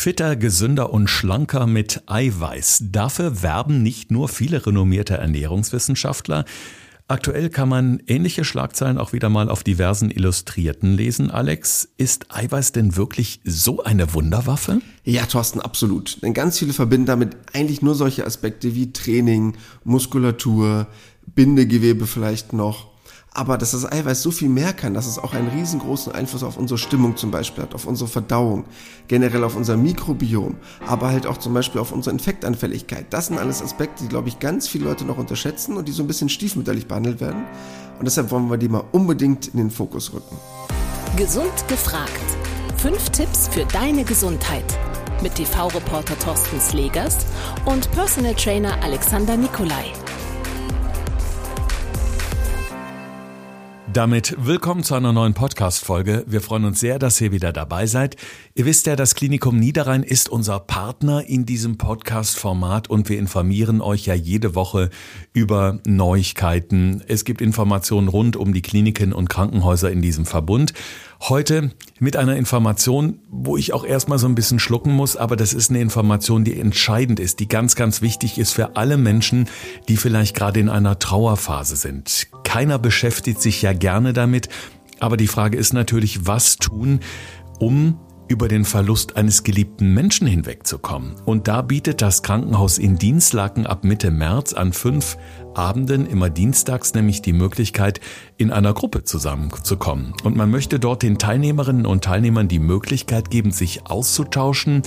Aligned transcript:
Fitter, 0.00 0.34
gesünder 0.34 0.94
und 0.94 1.08
schlanker 1.08 1.66
mit 1.66 2.04
Eiweiß. 2.06 2.84
Dafür 2.86 3.42
werben 3.42 3.82
nicht 3.82 4.10
nur 4.10 4.30
viele 4.30 4.64
renommierte 4.64 5.18
Ernährungswissenschaftler. 5.18 6.46
Aktuell 7.06 7.50
kann 7.50 7.68
man 7.68 8.02
ähnliche 8.06 8.46
Schlagzeilen 8.46 8.96
auch 8.96 9.12
wieder 9.12 9.28
mal 9.28 9.50
auf 9.50 9.62
diversen 9.62 10.10
Illustrierten 10.10 10.94
lesen. 10.94 11.30
Alex, 11.30 11.86
ist 11.98 12.34
Eiweiß 12.34 12.72
denn 12.72 12.96
wirklich 12.96 13.42
so 13.44 13.84
eine 13.84 14.14
Wunderwaffe? 14.14 14.80
Ja, 15.04 15.26
Thorsten, 15.26 15.60
absolut. 15.60 16.22
Denn 16.22 16.32
ganz 16.32 16.58
viele 16.58 16.72
verbinden 16.72 17.04
damit 17.04 17.36
eigentlich 17.52 17.82
nur 17.82 17.94
solche 17.94 18.24
Aspekte 18.24 18.74
wie 18.74 18.94
Training, 18.94 19.58
Muskulatur, 19.84 20.86
Bindegewebe 21.26 22.06
vielleicht 22.06 22.54
noch 22.54 22.89
aber 23.32 23.58
dass 23.58 23.70
das 23.70 23.90
Eiweiß 23.90 24.22
so 24.22 24.30
viel 24.30 24.48
mehr 24.48 24.72
kann, 24.72 24.94
dass 24.94 25.06
es 25.06 25.18
auch 25.18 25.34
einen 25.34 25.48
riesengroßen 25.48 26.12
Einfluss 26.12 26.42
auf 26.42 26.56
unsere 26.56 26.78
Stimmung 26.78 27.16
zum 27.16 27.30
Beispiel 27.30 27.62
hat, 27.62 27.74
auf 27.74 27.86
unsere 27.86 28.08
Verdauung, 28.08 28.64
generell 29.08 29.44
auf 29.44 29.56
unser 29.56 29.76
Mikrobiom, 29.76 30.56
aber 30.86 31.08
halt 31.08 31.26
auch 31.26 31.38
zum 31.38 31.54
Beispiel 31.54 31.80
auf 31.80 31.92
unsere 31.92 32.14
Infektanfälligkeit. 32.14 33.06
Das 33.10 33.26
sind 33.28 33.38
alles 33.38 33.62
Aspekte, 33.62 34.02
die, 34.02 34.08
glaube 34.08 34.28
ich, 34.28 34.40
ganz 34.40 34.66
viele 34.66 34.86
Leute 34.86 35.04
noch 35.04 35.18
unterschätzen 35.18 35.76
und 35.76 35.86
die 35.86 35.92
so 35.92 36.02
ein 36.02 36.08
bisschen 36.08 36.28
stiefmütterlich 36.28 36.88
behandelt 36.88 37.20
werden. 37.20 37.44
Und 37.98 38.06
deshalb 38.06 38.30
wollen 38.30 38.50
wir 38.50 38.56
die 38.56 38.68
mal 38.68 38.84
unbedingt 38.92 39.48
in 39.48 39.58
den 39.58 39.70
Fokus 39.70 40.12
rücken. 40.12 40.36
Gesund 41.16 41.68
gefragt. 41.68 42.10
Fünf 42.78 43.10
Tipps 43.10 43.48
für 43.48 43.64
deine 43.66 44.04
Gesundheit. 44.04 44.64
Mit 45.22 45.34
TV-Reporter 45.34 46.18
Thorsten 46.18 46.60
Slegers 46.60 47.26
und 47.66 47.90
Personal 47.92 48.34
Trainer 48.34 48.82
Alexander 48.82 49.36
Nikolai. 49.36 49.92
Damit 53.92 54.36
willkommen 54.38 54.84
zu 54.84 54.94
einer 54.94 55.12
neuen 55.12 55.34
Podcast-Folge. 55.34 56.24
Wir 56.28 56.40
freuen 56.40 56.64
uns 56.64 56.78
sehr, 56.78 57.00
dass 57.00 57.20
ihr 57.20 57.32
wieder 57.32 57.52
dabei 57.52 57.86
seid. 57.86 58.14
Ihr 58.54 58.64
wisst 58.64 58.86
ja, 58.86 58.94
das 58.94 59.16
Klinikum 59.16 59.58
Niederrhein 59.58 60.04
ist 60.04 60.28
unser 60.28 60.60
Partner 60.60 61.24
in 61.26 61.44
diesem 61.44 61.76
Podcast-Format 61.76 62.88
und 62.88 63.08
wir 63.08 63.18
informieren 63.18 63.80
euch 63.80 64.06
ja 64.06 64.14
jede 64.14 64.54
Woche 64.54 64.90
über 65.32 65.80
Neuigkeiten. 65.84 67.02
Es 67.08 67.24
gibt 67.24 67.40
Informationen 67.40 68.06
rund 68.06 68.36
um 68.36 68.54
die 68.54 68.62
Kliniken 68.62 69.12
und 69.12 69.28
Krankenhäuser 69.28 69.90
in 69.90 70.02
diesem 70.02 70.24
Verbund. 70.24 70.72
Heute 71.22 71.72
mit 71.98 72.16
einer 72.16 72.36
Information, 72.36 73.18
wo 73.28 73.56
ich 73.56 73.72
auch 73.72 73.84
erstmal 73.84 74.18
so 74.18 74.28
ein 74.28 74.36
bisschen 74.36 74.60
schlucken 74.60 74.94
muss, 74.94 75.16
aber 75.16 75.34
das 75.34 75.52
ist 75.52 75.68
eine 75.68 75.80
Information, 75.80 76.44
die 76.44 76.58
entscheidend 76.58 77.18
ist, 77.18 77.40
die 77.40 77.48
ganz, 77.48 77.74
ganz 77.74 78.02
wichtig 78.02 78.38
ist 78.38 78.52
für 78.52 78.76
alle 78.76 78.96
Menschen, 78.96 79.48
die 79.88 79.96
vielleicht 79.96 80.36
gerade 80.36 80.60
in 80.60 80.68
einer 80.68 80.98
Trauerphase 80.98 81.74
sind. 81.76 82.28
Keiner 82.44 82.78
beschäftigt 82.78 83.40
sich 83.40 83.62
ja 83.62 83.72
gerne 83.72 84.12
damit, 84.12 84.48
aber 84.98 85.16
die 85.16 85.26
Frage 85.26 85.56
ist 85.56 85.72
natürlich, 85.72 86.26
was 86.26 86.56
tun, 86.56 87.00
um 87.58 87.98
über 88.30 88.46
den 88.46 88.64
Verlust 88.64 89.16
eines 89.16 89.42
geliebten 89.42 89.92
Menschen 89.92 90.28
hinwegzukommen. 90.28 91.16
Und 91.24 91.48
da 91.48 91.62
bietet 91.62 92.00
das 92.00 92.22
Krankenhaus 92.22 92.78
in 92.78 92.96
Dienstlaken 92.96 93.66
ab 93.66 93.82
Mitte 93.82 94.12
März 94.12 94.52
an 94.52 94.72
fünf 94.72 95.18
Abenden, 95.54 96.06
immer 96.06 96.30
dienstags, 96.30 96.94
nämlich 96.94 97.22
die 97.22 97.32
Möglichkeit, 97.32 98.00
in 98.36 98.52
einer 98.52 98.72
Gruppe 98.72 99.02
zusammenzukommen. 99.02 100.14
Und 100.22 100.36
man 100.36 100.48
möchte 100.48 100.78
dort 100.78 101.02
den 101.02 101.18
Teilnehmerinnen 101.18 101.86
und 101.86 102.04
Teilnehmern 102.04 102.46
die 102.46 102.60
Möglichkeit 102.60 103.30
geben, 103.30 103.50
sich 103.50 103.86
auszutauschen, 103.86 104.82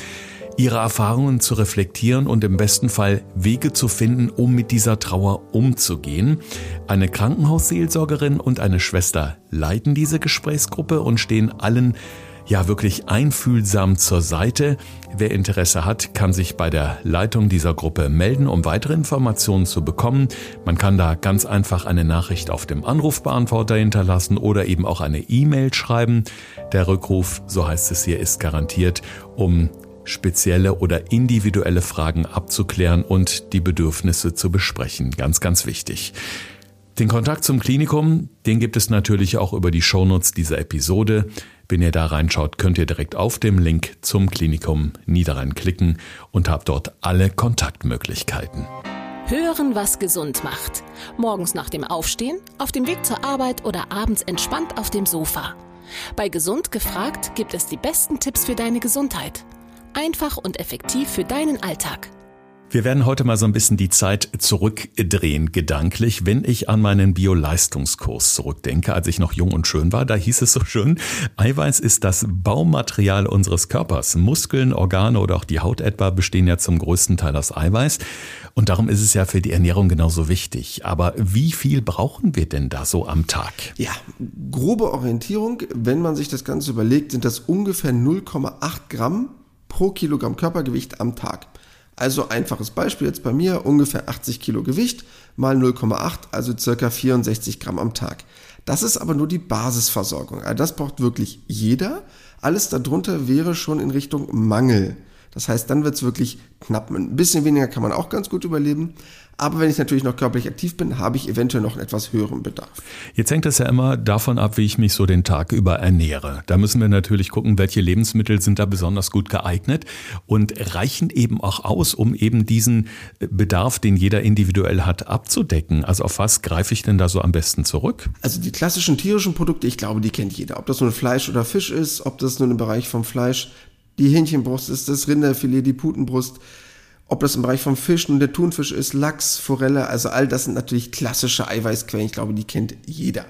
ihre 0.58 0.78
Erfahrungen 0.78 1.40
zu 1.40 1.56
reflektieren 1.56 2.28
und 2.28 2.44
im 2.44 2.58
besten 2.58 2.90
Fall 2.90 3.24
Wege 3.36 3.74
zu 3.74 3.88
finden, 3.88 4.30
um 4.30 4.54
mit 4.54 4.72
dieser 4.72 5.00
Trauer 5.00 5.54
umzugehen. 5.54 6.40
Eine 6.88 7.10
Krankenhausseelsorgerin 7.10 8.40
und 8.40 8.60
eine 8.60 8.80
Schwester 8.80 9.38
leiten 9.50 9.96
diese 9.96 10.20
Gesprächsgruppe 10.20 11.02
und 11.02 11.20
stehen 11.20 11.52
allen 11.52 11.96
ja 12.46 12.68
wirklich 12.68 13.08
einfühlsam 13.08 13.98
zur 13.98 14.22
Seite. 14.22 14.78
Wer 15.16 15.32
Interesse 15.32 15.86
hat, 15.86 16.14
kann 16.14 16.34
sich 16.34 16.58
bei 16.58 16.70
der 16.70 16.98
Leitung 17.04 17.50
dieser 17.50 17.74
Gruppe 17.74 18.10
melden, 18.10 18.48
um 18.48 18.66
weitere 18.66 18.94
Informationen 18.94 19.66
zu 19.66 19.84
bekommen. 19.84 20.28
Man 20.66 20.78
kann 20.78 20.98
da 20.98 21.16
ganz 21.16 21.46
einfach 21.46 21.86
eine 21.86 22.04
Nachricht 22.04 22.50
auf 22.50 22.66
dem 22.66 22.84
Anrufbeantworter 22.84 23.76
hinterlassen 23.76 24.38
oder 24.38 24.66
eben 24.66 24.86
auch 24.86 25.02
eine 25.02 25.20
E-Mail 25.20 25.74
schreiben. 25.74 26.24
Der 26.72 26.88
Rückruf, 26.88 27.42
so 27.48 27.68
heißt 27.68 27.92
es 27.92 28.04
hier, 28.04 28.20
ist 28.20 28.40
garantiert, 28.40 29.02
um 29.36 29.70
spezielle 30.06 30.76
oder 30.76 31.12
individuelle 31.12 31.82
Fragen 31.82 32.26
abzuklären 32.26 33.04
und 33.04 33.54
die 33.54 33.62
Bedürfnisse 33.62 34.34
zu 34.34 34.52
besprechen. 34.52 35.12
Ganz, 35.12 35.40
ganz 35.40 35.66
wichtig. 35.66 36.14
Den 37.00 37.08
Kontakt 37.08 37.44
zum 37.44 37.60
Klinikum, 37.60 38.30
den 38.46 38.60
gibt 38.60 38.78
es 38.78 38.92
natürlich 38.92 39.38
auch 39.38 39.54
über 39.54 39.72
die 39.72 39.82
Shownotes 39.82 40.32
dieser 40.32 40.60
Episode. 40.60 41.26
Wenn 41.68 41.82
ihr 41.82 41.92
da 41.92 42.06
reinschaut, 42.06 42.60
könnt 42.60 42.78
ihr 42.78 42.86
direkt 42.86 43.16
auf 43.16 43.40
dem 43.40 43.58
Link 43.58 43.98
zum 44.02 44.30
Klinikum 44.30 44.94
Niederrhein 45.08 45.56
klicken 45.56 45.98
und 46.30 46.50
habt 46.50 46.70
dort 46.70 46.94
alle 47.02 47.32
Kontaktmöglichkeiten. 47.32 48.68
Hören, 49.26 49.74
was 49.74 49.98
gesund 49.98 50.44
macht. 50.44 50.84
Morgens 51.18 51.56
nach 51.56 51.70
dem 51.70 51.84
Aufstehen, 51.84 52.38
auf 52.60 52.72
dem 52.72 52.86
Weg 52.86 53.04
zur 53.04 53.24
Arbeit 53.24 53.66
oder 53.66 53.92
abends 53.92 54.22
entspannt 54.22 54.78
auf 54.78 54.92
dem 54.92 55.08
Sofa. 55.08 55.56
Bei 56.16 56.30
Gesund 56.30 56.72
gefragt 56.72 57.34
gibt 57.34 57.54
es 57.54 57.66
die 57.66 57.78
besten 57.78 58.20
Tipps 58.20 58.46
für 58.46 58.56
deine 58.56 58.80
Gesundheit. 58.80 59.46
Einfach 59.96 60.38
und 60.38 60.60
effektiv 60.60 61.08
für 61.08 61.24
deinen 61.24 61.62
Alltag. 61.62 62.10
Wir 62.74 62.84
werden 62.84 63.06
heute 63.06 63.24
mal 63.24 63.38
so 63.38 63.46
ein 63.46 63.52
bisschen 63.52 63.78
die 63.78 63.90
Zeit 63.90 64.28
zurückdrehen, 64.40 65.52
gedanklich. 65.52 66.26
Wenn 66.26 66.44
ich 66.44 66.70
an 66.70 66.82
meinen 66.82 67.14
Bio-Leistungskurs 67.14 68.34
zurückdenke, 68.34 68.96
als 68.96 69.06
ich 69.06 69.20
noch 69.20 69.34
jung 69.34 69.52
und 69.52 69.68
schön 69.68 69.94
war, 69.94 70.06
da 70.06 70.16
hieß 70.16 70.42
es 70.42 70.54
so 70.54 70.66
schön, 70.66 71.00
Eiweiß 71.38 71.80
ist 71.80 72.04
das 72.04 72.26
Baumaterial 72.28 73.28
unseres 73.28 73.70
Körpers. 73.70 74.16
Muskeln, 74.16 74.74
Organe 74.74 75.20
oder 75.20 75.36
auch 75.36 75.44
die 75.44 75.60
Haut 75.60 75.82
etwa 75.82 76.10
bestehen 76.10 76.48
ja 76.48 76.58
zum 76.58 76.80
größten 76.80 77.18
Teil 77.18 77.36
aus 77.36 77.56
Eiweiß. 77.56 78.00
Und 78.56 78.70
darum 78.70 78.90
ist 78.90 79.02
es 79.02 79.14
ja 79.14 79.26
für 79.26 79.42
die 79.42 79.52
Ernährung 79.52 79.88
genauso 79.88 80.28
wichtig. 80.28 80.84
Aber 80.84 81.14
wie 81.16 81.52
viel 81.52 81.84
brauchen 81.84 82.36
wir 82.36 82.50
denn 82.50 82.70
da 82.70 82.86
so 82.86 83.08
am 83.08 83.28
Tag? 83.28 83.54
Ja, 83.78 83.92
grobe 84.50 84.92
Orientierung, 84.92 85.62
wenn 85.76 86.02
man 86.02 86.16
sich 86.16 86.30
das 86.30 86.44
Ganze 86.44 86.72
überlegt, 86.72 87.12
sind 87.12 87.24
das 87.24 87.38
ungefähr 87.38 87.92
0,8 87.92 88.90
Gramm 88.90 89.30
pro 89.74 89.90
Kilogramm 89.90 90.36
Körpergewicht 90.36 91.02
am 91.02 91.16
Tag. 91.16 91.48
Also 91.96 92.30
einfaches 92.30 92.70
Beispiel 92.70 93.08
jetzt 93.08 93.24
bei 93.24 93.34
mir, 93.34 93.66
ungefähr 93.66 94.08
80 94.08 94.40
Kilo 94.40 94.62
Gewicht 94.62 95.04
mal 95.36 95.58
0,8, 95.58 96.30
also 96.32 96.56
circa 96.56 96.92
64 96.92 97.60
Gramm 97.60 97.80
am 97.80 97.96
Tag. 97.96 98.24
Das 98.66 98.84
ist 98.84 98.98
aber 98.98 99.16
nur 99.16 99.28
die 99.28 99.40
Basisversorgung. 99.40 100.44
Also 100.44 100.54
das 100.54 100.76
braucht 100.76 101.02
wirklich 101.02 101.40
jeder. 101.48 102.04
Alles 102.40 102.70
darunter 102.70 103.28
wäre 103.28 103.56
schon 103.56 103.80
in 103.80 103.90
Richtung 103.90 104.28
Mangel. 104.32 104.96
Das 105.34 105.50
heißt, 105.50 105.70
dann 105.70 105.84
wird 105.84 105.96
es 105.96 106.04
wirklich 106.04 106.38
knapp. 106.60 106.92
Ein 106.92 107.16
bisschen 107.16 107.46
weniger 107.46 107.68
kann 107.68 107.84
man 107.84 107.92
auch 107.92 108.10
ganz 108.10 108.30
gut 108.30 108.44
überleben. 108.44 108.94
Aber 109.38 109.60
wenn 109.60 109.70
ich 109.70 109.80
natürlich 109.80 110.04
noch 110.04 110.16
körperlich 110.16 110.48
aktiv 110.48 110.78
bin, 110.78 111.00
habe 111.00 111.18
ich 111.18 111.28
eventuell 111.28 111.64
noch 111.64 111.74
einen 111.74 111.82
etwas 111.82 112.14
höheren 112.14 112.44
Bedarf. 112.44 112.70
Jetzt 113.16 113.32
hängt 113.32 113.48
es 113.48 113.58
ja 113.58 113.68
immer 113.68 113.98
davon 113.98 114.38
ab, 114.38 114.58
wie 114.58 114.66
ich 114.66 114.78
mich 114.78 114.94
so 114.94 115.08
den 115.08 115.24
Tag 115.24 115.52
über 115.52 115.76
ernähre. 115.80 116.44
Da 116.46 116.58
müssen 116.58 116.80
wir 116.80 116.88
natürlich 116.88 117.30
gucken, 117.30 117.58
welche 117.58 117.82
Lebensmittel 117.82 118.42
sind 118.42 118.60
da 118.60 118.66
besonders 118.66 119.10
gut 119.10 119.30
geeignet 119.30 119.86
und 120.28 120.54
reichen 120.76 121.10
eben 121.10 121.42
auch 121.42 121.66
aus, 121.66 121.96
um 121.96 122.14
eben 122.14 122.46
diesen 122.46 122.88
Bedarf, 123.20 123.80
den 123.80 123.98
jeder 123.98 124.22
individuell 124.22 124.82
hat, 124.82 125.08
abzudecken. 125.08 125.84
Also 125.84 126.04
auf 126.04 126.20
was 126.20 126.44
greife 126.44 126.74
ich 126.74 126.84
denn 126.84 127.00
da 127.00 127.10
so 127.10 127.20
am 127.22 127.32
besten 127.32 127.66
zurück? 127.66 128.10
Also 128.22 128.40
die 128.40 128.52
klassischen 128.52 128.98
tierischen 128.98 129.34
Produkte, 129.34 129.66
ich 129.66 129.78
glaube, 129.78 130.00
die 130.00 130.12
kennt 130.12 130.34
jeder. 130.34 130.60
Ob 130.60 130.68
das 130.68 130.80
nun 130.80 130.92
Fleisch 130.92 131.28
oder 131.28 131.44
Fisch 131.44 131.72
ist, 131.72 132.06
ob 132.06 132.20
das 132.20 132.38
nun 132.38 132.52
im 132.52 132.58
Bereich 132.58 132.88
vom 132.88 133.04
Fleisch 133.04 133.52
die 133.98 134.10
Hähnchenbrust 134.10 134.70
ist, 134.70 134.90
das 134.90 135.08
Rinderfilet, 135.08 135.62
die 135.62 135.74
Putenbrust, 135.74 136.40
ob 137.08 137.20
das 137.20 137.36
im 137.36 137.42
Bereich 137.42 137.62
vom 137.62 137.76
Fisch 137.76 138.10
nun 138.10 138.20
der 138.20 138.34
Thunfisch 138.34 138.72
ist, 138.72 138.94
Lachs, 138.94 139.38
Forelle, 139.38 139.88
also 139.88 140.10
all 140.10 140.28
das 140.28 140.46
sind 140.46 140.54
natürlich 140.54 140.92
klassische 140.92 141.48
Eiweißquellen. 141.48 142.06
Ich 142.06 142.14
glaube, 142.14 142.34
die 142.34 142.46
kennt 142.46 142.76
jeder. 142.86 143.26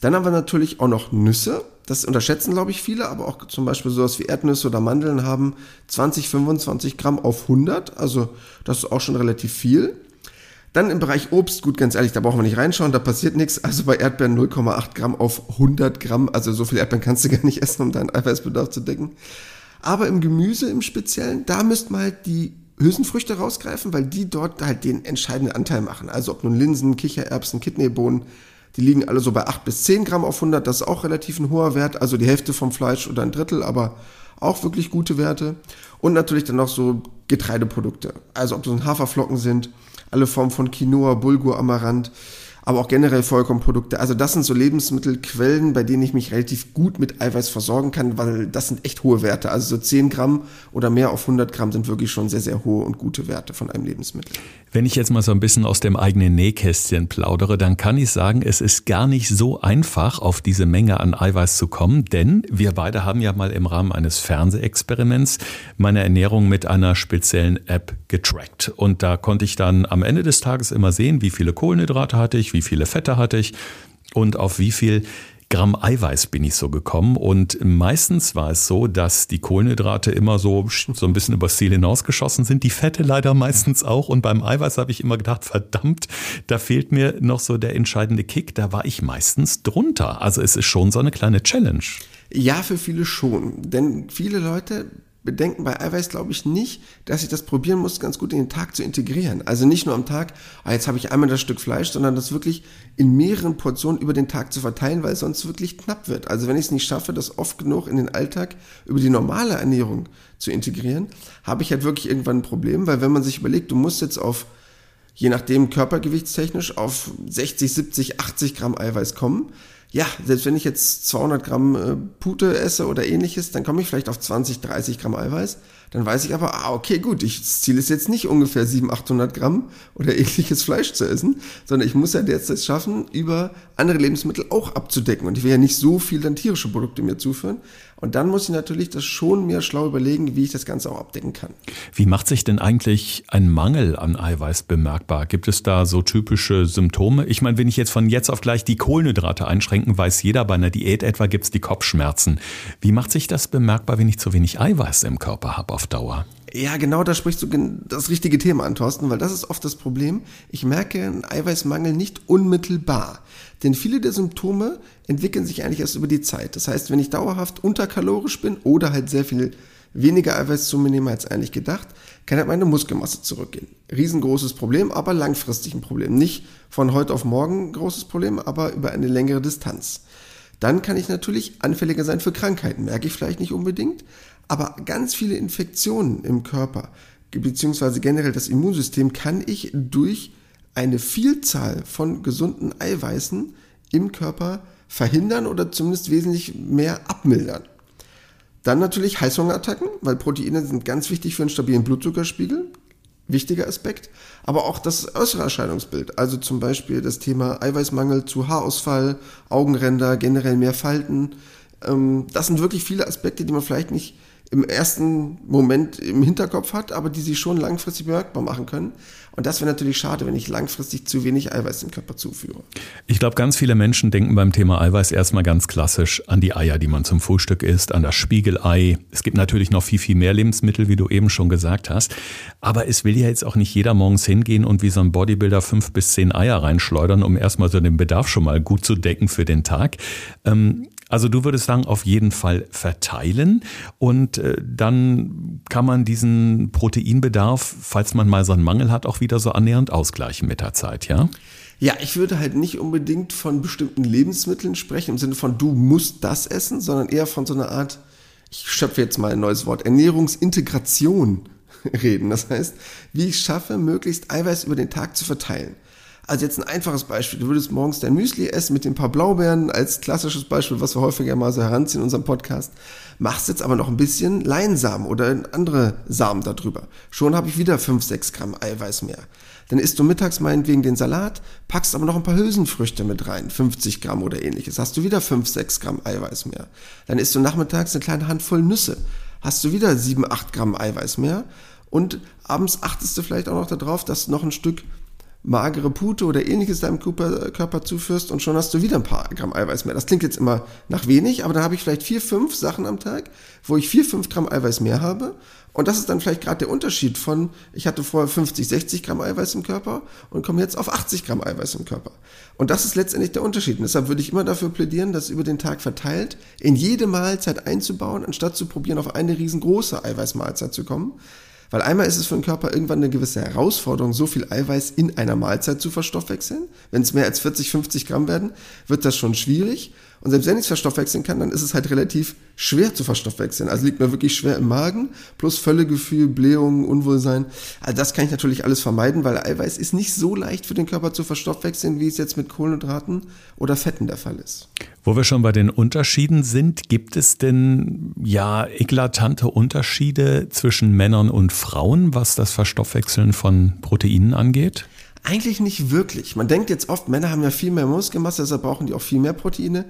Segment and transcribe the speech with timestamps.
[0.00, 1.64] Dann haben wir natürlich auch noch Nüsse.
[1.86, 5.54] Das unterschätzen, glaube ich, viele, aber auch zum Beispiel sowas wie Erdnüsse oder Mandeln haben
[5.88, 7.96] 20, 25 Gramm auf 100.
[7.96, 8.28] Also
[8.64, 9.96] das ist auch schon relativ viel.
[10.74, 13.64] Dann im Bereich Obst, gut, ganz ehrlich, da brauchen wir nicht reinschauen, da passiert nichts.
[13.64, 16.28] Also bei Erdbeeren 0,8 Gramm auf 100 Gramm.
[16.32, 19.12] Also so viel Erdbeeren kannst du gar nicht essen, um deinen Eiweißbedarf zu decken.
[19.88, 24.60] Aber im Gemüse im Speziellen, da müssten wir halt die Hülsenfrüchte rausgreifen, weil die dort
[24.60, 26.10] halt den entscheidenden Anteil machen.
[26.10, 28.24] Also ob nun Linsen, Kichererbsen, Kidneybohnen,
[28.76, 30.66] die liegen alle so bei 8 bis 10 Gramm auf 100.
[30.66, 33.62] Das ist auch relativ ein hoher Wert, also die Hälfte vom Fleisch oder ein Drittel,
[33.62, 33.96] aber
[34.40, 35.54] auch wirklich gute Werte.
[36.00, 38.12] Und natürlich dann noch so Getreideprodukte.
[38.34, 39.70] Also ob das Haferflocken sind,
[40.10, 42.12] alle Formen von Quinoa, Bulgur, Amaranth,
[42.68, 43.98] aber auch generell Vollkornprodukte.
[43.98, 48.18] Also das sind so Lebensmittelquellen, bei denen ich mich relativ gut mit Eiweiß versorgen kann,
[48.18, 49.50] weil das sind echt hohe Werte.
[49.50, 52.84] Also so 10 Gramm oder mehr auf 100 Gramm sind wirklich schon sehr, sehr hohe
[52.84, 54.34] und gute Werte von einem Lebensmittel.
[54.70, 58.10] Wenn ich jetzt mal so ein bisschen aus dem eigenen Nähkästchen plaudere, dann kann ich
[58.10, 62.42] sagen, es ist gar nicht so einfach, auf diese Menge an Eiweiß zu kommen, denn
[62.50, 65.38] wir beide haben ja mal im Rahmen eines Fernsehexperiments
[65.78, 68.70] meine Ernährung mit einer speziellen App getrackt.
[68.76, 72.36] Und da konnte ich dann am Ende des Tages immer sehen, wie viele Kohlenhydrate hatte
[72.36, 73.54] ich, wie viele Fette hatte ich
[74.14, 75.04] und auf wie viel
[75.50, 77.16] Gramm Eiweiß bin ich so gekommen.
[77.16, 81.70] Und meistens war es so, dass die Kohlenhydrate immer so, so ein bisschen übers Ziel
[81.70, 84.08] hinausgeschossen sind, die Fette leider meistens auch.
[84.08, 86.06] Und beim Eiweiß habe ich immer gedacht, verdammt,
[86.48, 90.20] da fehlt mir noch so der entscheidende Kick, da war ich meistens drunter.
[90.20, 91.84] Also es ist schon so eine kleine Challenge.
[92.30, 94.90] Ja, für viele schon, denn viele Leute
[95.24, 98.48] bedenken bei Eiweiß, glaube ich, nicht, dass ich das probieren muss, ganz gut in den
[98.48, 99.46] Tag zu integrieren.
[99.46, 100.32] Also nicht nur am Tag,
[100.64, 102.62] ah, jetzt habe ich einmal das Stück Fleisch, sondern das wirklich
[102.96, 106.28] in mehreren Portionen über den Tag zu verteilen, weil es sonst wirklich knapp wird.
[106.28, 108.56] Also wenn ich es nicht schaffe, das oft genug in den Alltag
[108.86, 111.08] über die normale Ernährung zu integrieren,
[111.42, 114.18] habe ich halt wirklich irgendwann ein Problem, weil wenn man sich überlegt, du musst jetzt
[114.18, 114.46] auf
[115.14, 119.52] je nachdem körpergewichtstechnisch auf 60, 70, 80 Gramm Eiweiß kommen,
[119.90, 123.88] ja, selbst wenn ich jetzt 200 Gramm äh, Pute esse oder ähnliches, dann komme ich
[123.88, 125.58] vielleicht auf 20, 30 Gramm Eiweiß.
[125.90, 129.00] Dann weiß ich aber, ah, okay, gut, ich, das Ziel ist jetzt nicht ungefähr 700,
[129.00, 133.52] 800 Gramm oder ähnliches Fleisch zu essen, sondern ich muss ja jetzt das schaffen, über
[133.76, 135.26] andere Lebensmittel auch abzudecken.
[135.26, 137.58] Und ich will ja nicht so viel dann tierische Produkte mir zuführen.
[138.00, 141.00] Und dann muss ich natürlich das schon mir schlau überlegen, wie ich das Ganze auch
[141.00, 141.50] abdecken kann.
[141.92, 145.26] Wie macht sich denn eigentlich ein Mangel an Eiweiß bemerkbar?
[145.26, 147.26] Gibt es da so typische Symptome?
[147.26, 150.54] Ich meine, wenn ich jetzt von jetzt auf gleich die Kohlenhydrate einschränken, weiß jeder, bei
[150.54, 152.38] einer Diät etwa gibt es die Kopfschmerzen.
[152.80, 156.26] Wie macht sich das bemerkbar, wenn ich zu wenig Eiweiß im Körper habe auf Dauer?
[156.52, 157.46] Ja, genau, da sprichst du
[157.86, 160.22] das richtige Thema an, Thorsten, weil das ist oft das Problem.
[160.50, 163.20] Ich merke einen Eiweißmangel nicht unmittelbar.
[163.62, 166.56] Denn viele der Symptome entwickeln sich eigentlich erst über die Zeit.
[166.56, 169.52] Das heißt, wenn ich dauerhaft unterkalorisch bin oder halt sehr viel
[169.94, 171.86] weniger Eiweiß zu mir nehme als eigentlich gedacht,
[172.26, 173.68] kann halt meine Muskelmasse zurückgehen.
[173.94, 176.16] Riesengroßes Problem, aber langfristig ein Problem.
[176.16, 180.00] Nicht von heute auf morgen großes Problem, aber über eine längere Distanz.
[180.58, 182.84] Dann kann ich natürlich anfälliger sein für Krankheiten.
[182.84, 184.04] Merke ich vielleicht nicht unbedingt,
[184.48, 186.90] aber ganz viele Infektionen im Körper,
[187.30, 190.32] beziehungsweise generell das Immunsystem, kann ich durch
[190.74, 193.54] eine Vielzahl von gesunden Eiweißen
[193.92, 197.64] im Körper verhindern oder zumindest wesentlich mehr abmildern.
[198.62, 202.66] Dann natürlich Heißhungerattacken, weil Proteine sind ganz wichtig für einen stabilen Blutzuckerspiegel.
[203.26, 204.08] Wichtiger Aspekt.
[204.44, 206.18] Aber auch das äußere Erscheinungsbild.
[206.18, 209.18] Also zum Beispiel das Thema Eiweißmangel zu Haarausfall,
[209.50, 211.36] Augenränder, generell mehr Falten.
[211.84, 214.14] Ähm, das sind wirklich viele Aspekte, die man vielleicht nicht
[214.50, 218.92] im ersten Moment im Hinterkopf hat, aber die sich schon langfristig bemerkbar machen können.
[219.38, 222.64] Und das wäre natürlich schade, wenn ich langfristig zu wenig Eiweiß im Körper zuführe.
[223.06, 226.78] Ich glaube, ganz viele Menschen denken beim Thema Eiweiß erstmal ganz klassisch an die Eier,
[226.78, 228.98] die man zum Frühstück isst, an das Spiegelei.
[229.12, 232.16] Es gibt natürlich noch viel, viel mehr Lebensmittel, wie du eben schon gesagt hast.
[232.60, 235.62] Aber es will ja jetzt auch nicht jeder morgens hingehen und wie so ein Bodybuilder
[235.62, 239.28] fünf bis zehn Eier reinschleudern, um erstmal so den Bedarf schon mal gut zu decken
[239.28, 239.98] für den Tag.
[240.44, 243.62] Ähm, also du würdest sagen, auf jeden Fall verteilen
[243.98, 249.20] und äh, dann kann man diesen Proteinbedarf, falls man mal so einen Mangel hat, auch
[249.20, 251.28] wieder so annähernd ausgleichen mit der Zeit, ja?
[251.80, 256.24] Ja, ich würde halt nicht unbedingt von bestimmten Lebensmitteln sprechen, im Sinne von du musst
[256.24, 258.00] das essen, sondern eher von so einer Art,
[258.50, 261.48] ich schöpfe jetzt mal ein neues Wort, Ernährungsintegration
[262.02, 262.30] reden.
[262.30, 262.74] Das heißt,
[263.12, 265.76] wie ich schaffe, möglichst Eiweiß über den Tag zu verteilen.
[266.28, 267.38] Also jetzt ein einfaches Beispiel.
[267.38, 271.00] Du würdest morgens dein Müsli essen mit den paar Blaubeeren als klassisches Beispiel, was wir
[271.00, 272.70] häufiger mal so heranziehen in unserem Podcast.
[273.18, 276.86] Machst jetzt aber noch ein bisschen Leinsamen oder andere Samen darüber.
[277.10, 279.20] Schon habe ich wieder 5, 6 Gramm Eiweiß mehr.
[279.68, 283.48] Dann isst du mittags meinetwegen den Salat, packst aber noch ein paar Hülsenfrüchte mit rein,
[283.48, 284.78] 50 Gramm oder ähnliches.
[284.78, 286.66] Hast du wieder 5, 6 Gramm Eiweiß mehr.
[287.06, 288.98] Dann isst du nachmittags eine kleine Handvoll Nüsse.
[289.40, 291.44] Hast du wieder 7, 8 Gramm Eiweiß mehr.
[291.88, 294.82] Und abends achtest du vielleicht auch noch darauf, dass noch ein Stück
[295.42, 299.28] magere Pute oder ähnliches deinem Körper, Körper zuführst und schon hast du wieder ein paar
[299.34, 299.94] Gramm Eiweiß mehr.
[299.94, 302.98] Das klingt jetzt immer nach wenig, aber da habe ich vielleicht vier, fünf Sachen am
[302.98, 303.30] Tag,
[303.64, 305.36] wo ich vier, fünf Gramm Eiweiß mehr habe.
[305.72, 309.20] Und das ist dann vielleicht gerade der Unterschied von, ich hatte vorher 50, 60 Gramm
[309.20, 312.10] Eiweiß im Körper und komme jetzt auf 80 Gramm Eiweiß im Körper.
[312.56, 313.78] Und das ist letztendlich der Unterschied.
[313.78, 317.68] Und deshalb würde ich immer dafür plädieren, das über den Tag verteilt in jede Mahlzeit
[317.68, 321.12] einzubauen, anstatt zu probieren, auf eine riesengroße Eiweißmahlzeit zu kommen.
[321.70, 325.18] Weil einmal ist es für den Körper irgendwann eine gewisse Herausforderung, so viel Eiweiß in
[325.18, 326.68] einer Mahlzeit zu verstoffwechseln.
[326.90, 328.52] Wenn es mehr als 40, 50 Gramm werden,
[328.86, 329.92] wird das schon schwierig.
[330.20, 333.68] Und selbst wenn ich es verstoffwechseln kann, dann ist es halt relativ schwer zu verstoffwechseln.
[333.68, 337.46] Also liegt mir wirklich schwer im Magen, plus Völlegefühl, Blähungen, Unwohlsein.
[337.80, 340.86] Also das kann ich natürlich alles vermeiden, weil Eiweiß ist nicht so leicht für den
[340.86, 343.22] Körper zu verstoffwechseln, wie es jetzt mit Kohlenhydraten
[343.56, 344.68] oder Fetten der Fall ist.
[345.04, 351.30] Wo wir schon bei den Unterschieden sind, gibt es denn ja eklatante Unterschiede zwischen Männern
[351.30, 354.86] und Frauen, was das Verstoffwechseln von Proteinen angeht?
[355.28, 356.36] Eigentlich nicht wirklich.
[356.36, 359.20] Man denkt jetzt oft, Männer haben ja viel mehr Muskelmasse, deshalb brauchen die auch viel
[359.20, 359.84] mehr Proteine.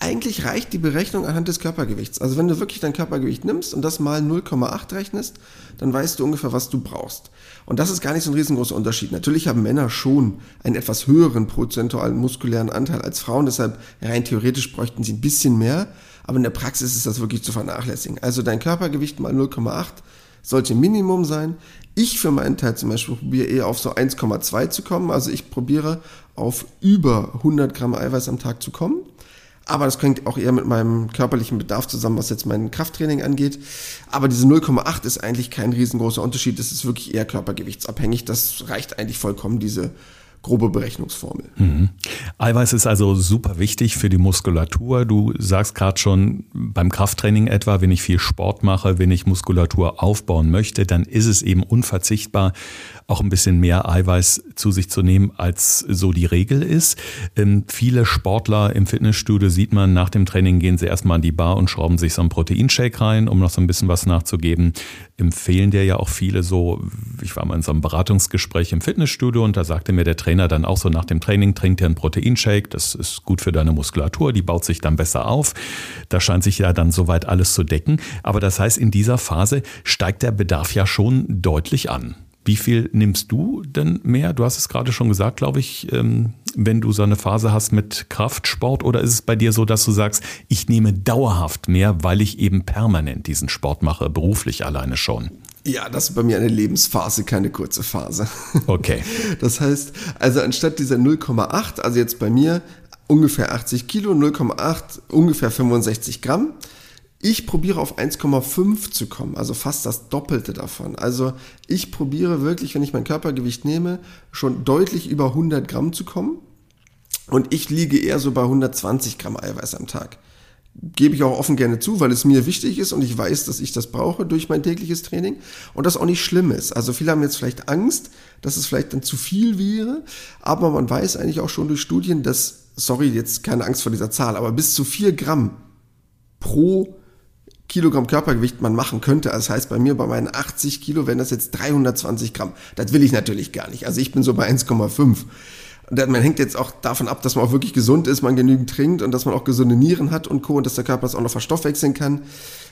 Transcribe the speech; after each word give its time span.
Eigentlich 0.00 0.44
reicht 0.44 0.72
die 0.72 0.78
Berechnung 0.78 1.24
anhand 1.24 1.46
des 1.46 1.60
Körpergewichts. 1.60 2.20
Also 2.20 2.36
wenn 2.36 2.48
du 2.48 2.58
wirklich 2.58 2.80
dein 2.80 2.92
Körpergewicht 2.92 3.44
nimmst 3.44 3.74
und 3.74 3.82
das 3.82 4.00
mal 4.00 4.20
0,8 4.20 4.92
rechnest, 4.92 5.36
dann 5.78 5.92
weißt 5.92 6.18
du 6.18 6.24
ungefähr, 6.24 6.52
was 6.52 6.68
du 6.68 6.80
brauchst. 6.80 7.30
Und 7.64 7.78
das 7.78 7.90
ist 7.90 8.00
gar 8.00 8.12
nicht 8.12 8.24
so 8.24 8.32
ein 8.32 8.34
riesengroßer 8.34 8.74
Unterschied. 8.74 9.12
Natürlich 9.12 9.46
haben 9.46 9.62
Männer 9.62 9.88
schon 9.88 10.40
einen 10.64 10.74
etwas 10.74 11.06
höheren 11.06 11.46
prozentualen 11.46 12.16
muskulären 12.16 12.68
Anteil 12.68 13.02
als 13.02 13.20
Frauen, 13.20 13.46
deshalb 13.46 13.78
rein 14.00 14.24
theoretisch 14.24 14.72
bräuchten 14.72 15.04
sie 15.04 15.12
ein 15.12 15.20
bisschen 15.20 15.58
mehr, 15.58 15.86
aber 16.24 16.38
in 16.38 16.42
der 16.42 16.50
Praxis 16.50 16.96
ist 16.96 17.06
das 17.06 17.20
wirklich 17.20 17.44
zu 17.44 17.52
vernachlässigen. 17.52 18.18
Also 18.20 18.42
dein 18.42 18.58
Körpergewicht 18.58 19.20
mal 19.20 19.32
0,8 19.32 20.02
sollte 20.42 20.74
Minimum 20.74 21.24
sein. 21.24 21.56
Ich 21.94 22.18
für 22.18 22.30
meinen 22.30 22.56
Teil 22.56 22.76
zum 22.76 22.88
Beispiel 22.88 23.16
probiere 23.16 23.46
eher 23.46 23.66
auf 23.66 23.78
so 23.78 23.94
1,2 23.94 24.70
zu 24.70 24.82
kommen. 24.82 25.10
Also 25.10 25.30
ich 25.30 25.50
probiere 25.50 26.00
auf 26.34 26.64
über 26.80 27.32
100 27.34 27.74
Gramm 27.74 27.94
Eiweiß 27.94 28.28
am 28.28 28.38
Tag 28.38 28.62
zu 28.62 28.70
kommen. 28.70 29.00
Aber 29.66 29.84
das 29.84 30.00
hängt 30.02 30.26
auch 30.26 30.38
eher 30.38 30.52
mit 30.52 30.66
meinem 30.66 31.12
körperlichen 31.12 31.58
Bedarf 31.58 31.86
zusammen, 31.86 32.18
was 32.18 32.30
jetzt 32.30 32.46
mein 32.46 32.70
Krafttraining 32.70 33.22
angeht. 33.22 33.58
Aber 34.10 34.28
diese 34.28 34.46
0,8 34.46 35.04
ist 35.04 35.22
eigentlich 35.22 35.50
kein 35.50 35.72
riesengroßer 35.72 36.22
Unterschied. 36.22 36.58
Das 36.58 36.72
ist 36.72 36.84
wirklich 36.84 37.14
eher 37.14 37.24
körpergewichtsabhängig. 37.24 38.24
Das 38.24 38.64
reicht 38.68 38.98
eigentlich 38.98 39.18
vollkommen, 39.18 39.60
diese 39.60 39.90
grobe 40.42 40.70
Berechnungsformel. 40.70 41.46
Mhm. 41.56 41.88
Eiweiß 42.38 42.72
ist 42.72 42.86
also 42.86 43.14
super 43.14 43.58
wichtig 43.58 43.96
für 43.96 44.08
die 44.08 44.18
Muskulatur. 44.18 45.04
Du 45.04 45.32
sagst 45.38 45.74
gerade 45.74 46.00
schon 46.00 46.44
beim 46.52 46.90
Krafttraining 46.90 47.46
etwa, 47.46 47.80
wenn 47.80 47.92
ich 47.92 48.02
viel 48.02 48.18
Sport 48.18 48.64
mache, 48.64 48.98
wenn 48.98 49.12
ich 49.12 49.24
Muskulatur 49.24 50.02
aufbauen 50.02 50.50
möchte, 50.50 50.84
dann 50.84 51.04
ist 51.04 51.26
es 51.26 51.42
eben 51.42 51.62
unverzichtbar, 51.62 52.52
auch 53.06 53.20
ein 53.20 53.28
bisschen 53.28 53.60
mehr 53.60 53.88
Eiweiß 53.88 54.42
zu 54.56 54.72
sich 54.72 54.90
zu 54.90 55.02
nehmen, 55.02 55.30
als 55.36 55.78
so 55.78 56.12
die 56.12 56.26
Regel 56.26 56.62
ist. 56.62 56.98
Ähm, 57.36 57.64
viele 57.68 58.04
Sportler 58.04 58.74
im 58.74 58.86
Fitnessstudio 58.86 59.48
sieht 59.48 59.72
man, 59.72 59.92
nach 59.92 60.08
dem 60.08 60.26
Training 60.26 60.58
gehen 60.58 60.76
sie 60.76 60.86
erstmal 60.86 61.16
an 61.16 61.22
die 61.22 61.32
Bar 61.32 61.56
und 61.56 61.70
schrauben 61.70 61.98
sich 61.98 62.14
so 62.14 62.22
einen 62.22 62.30
Proteinshake 62.30 63.00
rein, 63.00 63.28
um 63.28 63.38
noch 63.38 63.50
so 63.50 63.60
ein 63.60 63.66
bisschen 63.68 63.88
was 63.88 64.06
nachzugeben. 64.06 64.72
Empfehlen 65.16 65.70
dir 65.70 65.84
ja 65.84 65.96
auch 65.96 66.08
viele 66.08 66.42
so, 66.42 66.82
ich 67.22 67.36
war 67.36 67.46
mal 67.46 67.54
in 67.54 67.62
so 67.62 67.70
einem 67.70 67.80
Beratungsgespräch 67.80 68.72
im 68.72 68.80
Fitnessstudio 68.80 69.44
und 69.44 69.56
da 69.56 69.62
sagte 69.62 69.92
mir 69.92 70.04
der 70.04 70.16
Trainer 70.16 70.31
dann 70.38 70.64
auch 70.64 70.76
so 70.76 70.88
nach 70.88 71.04
dem 71.04 71.20
Training, 71.20 71.54
trink 71.54 71.78
dir 71.78 71.86
einen 71.86 71.94
Proteinshake, 71.94 72.68
das 72.68 72.94
ist 72.94 73.24
gut 73.24 73.40
für 73.40 73.52
deine 73.52 73.72
Muskulatur, 73.72 74.32
die 74.32 74.42
baut 74.42 74.64
sich 74.64 74.80
dann 74.80 74.96
besser 74.96 75.26
auf. 75.26 75.54
Da 76.08 76.20
scheint 76.20 76.44
sich 76.44 76.58
ja 76.58 76.72
dann 76.72 76.90
soweit 76.90 77.26
alles 77.26 77.54
zu 77.54 77.64
decken. 77.64 78.00
Aber 78.22 78.40
das 78.40 78.58
heißt, 78.58 78.78
in 78.78 78.90
dieser 78.90 79.18
Phase 79.18 79.62
steigt 79.84 80.22
der 80.22 80.32
Bedarf 80.32 80.74
ja 80.74 80.86
schon 80.86 81.26
deutlich 81.28 81.90
an. 81.90 82.16
Wie 82.44 82.56
viel 82.56 82.90
nimmst 82.92 83.30
du 83.30 83.62
denn 83.62 84.00
mehr? 84.02 84.32
Du 84.32 84.44
hast 84.44 84.58
es 84.58 84.68
gerade 84.68 84.92
schon 84.92 85.08
gesagt, 85.08 85.36
glaube 85.36 85.60
ich, 85.60 85.92
ähm, 85.92 86.32
wenn 86.56 86.80
du 86.80 86.92
so 86.92 87.04
eine 87.04 87.16
Phase 87.16 87.52
hast 87.52 87.72
mit 87.72 88.06
Kraftsport 88.08 88.82
oder 88.82 89.00
ist 89.00 89.12
es 89.12 89.22
bei 89.22 89.36
dir 89.36 89.52
so, 89.52 89.64
dass 89.64 89.84
du 89.84 89.92
sagst, 89.92 90.24
ich 90.48 90.68
nehme 90.68 90.92
dauerhaft 90.92 91.68
mehr, 91.68 92.02
weil 92.02 92.20
ich 92.20 92.40
eben 92.40 92.64
permanent 92.64 93.28
diesen 93.28 93.48
Sport 93.48 93.82
mache, 93.82 94.10
beruflich 94.10 94.66
alleine 94.66 94.96
schon? 94.96 95.30
Ja, 95.64 95.88
das 95.88 96.10
ist 96.10 96.14
bei 96.14 96.22
mir 96.22 96.38
eine 96.38 96.48
Lebensphase, 96.48 97.24
keine 97.24 97.50
kurze 97.50 97.82
Phase. 97.82 98.26
Okay. 98.66 99.02
Das 99.40 99.60
heißt, 99.60 99.92
also 100.18 100.40
anstatt 100.40 100.78
dieser 100.78 100.96
0,8, 100.96 101.80
also 101.80 101.98
jetzt 101.98 102.18
bei 102.18 102.30
mir 102.30 102.62
ungefähr 103.06 103.52
80 103.52 103.86
Kilo, 103.86 104.12
0,8 104.12 105.00
ungefähr 105.08 105.50
65 105.50 106.22
Gramm, 106.22 106.54
ich 107.20 107.46
probiere 107.46 107.80
auf 107.80 107.98
1,5 107.98 108.90
zu 108.90 109.06
kommen, 109.06 109.36
also 109.36 109.54
fast 109.54 109.86
das 109.86 110.08
Doppelte 110.08 110.52
davon. 110.52 110.96
Also 110.96 111.34
ich 111.68 111.92
probiere 111.92 112.42
wirklich, 112.42 112.74
wenn 112.74 112.82
ich 112.82 112.92
mein 112.92 113.04
Körpergewicht 113.04 113.64
nehme, 113.64 114.00
schon 114.32 114.64
deutlich 114.64 115.08
über 115.08 115.26
100 115.26 115.68
Gramm 115.68 115.92
zu 115.92 116.04
kommen. 116.04 116.38
Und 117.28 117.54
ich 117.54 117.70
liege 117.70 117.98
eher 117.98 118.18
so 118.18 118.32
bei 118.32 118.42
120 118.42 119.18
Gramm 119.18 119.36
Eiweiß 119.36 119.76
am 119.76 119.86
Tag. 119.86 120.18
Gebe 120.74 121.14
ich 121.14 121.22
auch 121.22 121.38
offen 121.38 121.56
gerne 121.56 121.80
zu, 121.80 122.00
weil 122.00 122.10
es 122.12 122.24
mir 122.24 122.46
wichtig 122.46 122.78
ist 122.78 122.92
und 122.92 123.02
ich 123.02 123.16
weiß, 123.16 123.44
dass 123.44 123.60
ich 123.60 123.72
das 123.72 123.92
brauche 123.92 124.24
durch 124.24 124.48
mein 124.48 124.62
tägliches 124.62 125.02
Training 125.02 125.36
und 125.74 125.84
das 125.84 125.98
auch 125.98 126.06
nicht 126.06 126.24
schlimm 126.24 126.50
ist. 126.50 126.72
Also 126.72 126.94
viele 126.94 127.10
haben 127.10 127.22
jetzt 127.22 127.36
vielleicht 127.36 127.68
Angst, 127.68 128.10
dass 128.40 128.56
es 128.56 128.64
vielleicht 128.66 128.94
dann 128.94 129.02
zu 129.02 129.16
viel 129.16 129.58
wäre, 129.58 130.02
aber 130.40 130.70
man 130.70 130.88
weiß 130.88 131.18
eigentlich 131.18 131.40
auch 131.40 131.50
schon 131.50 131.68
durch 131.68 131.82
Studien, 131.82 132.22
dass, 132.22 132.68
sorry, 132.74 133.08
jetzt 133.08 133.42
keine 133.42 133.64
Angst 133.64 133.82
vor 133.82 133.92
dieser 133.92 134.10
Zahl, 134.10 134.34
aber 134.34 134.50
bis 134.50 134.74
zu 134.74 134.82
4 134.84 135.12
Gramm 135.12 135.58
pro 136.40 136.96
Kilogramm 137.68 138.06
Körpergewicht 138.06 138.60
man 138.60 138.74
machen 138.74 139.00
könnte. 139.00 139.30
Das 139.30 139.48
heißt, 139.48 139.68
bei 139.70 139.78
mir 139.78 139.94
bei 139.94 140.06
meinen 140.06 140.28
80 140.34 140.80
Kilo 140.82 141.06
wären 141.06 141.18
das 141.18 141.30
jetzt 141.30 141.52
320 141.52 142.34
Gramm. 142.34 142.52
Das 142.76 142.92
will 142.92 143.02
ich 143.02 143.12
natürlich 143.12 143.52
gar 143.52 143.70
nicht. 143.70 143.86
Also 143.86 144.00
ich 144.00 144.12
bin 144.12 144.22
so 144.22 144.34
bei 144.34 144.50
1,5. 144.50 145.24
Man 145.94 146.22
hängt 146.22 146.38
jetzt 146.38 146.56
auch 146.56 146.70
davon 146.70 147.06
ab, 147.06 147.20
dass 147.20 147.36
man 147.36 147.44
auch 147.44 147.52
wirklich 147.52 147.74
gesund 147.74 148.06
ist, 148.06 148.22
man 148.22 148.34
genügend 148.34 148.70
trinkt 148.70 149.02
und 149.02 149.10
dass 149.10 149.26
man 149.26 149.34
auch 149.34 149.44
gesunde 149.44 149.76
Nieren 149.76 150.10
hat 150.10 150.26
und 150.26 150.40
Co. 150.40 150.54
und 150.54 150.64
dass 150.64 150.74
der 150.74 150.84
Körper 150.84 151.04
es 151.04 151.14
auch 151.14 151.20
noch 151.20 151.30
verstoffwechseln 151.30 151.92
kann, 151.92 152.22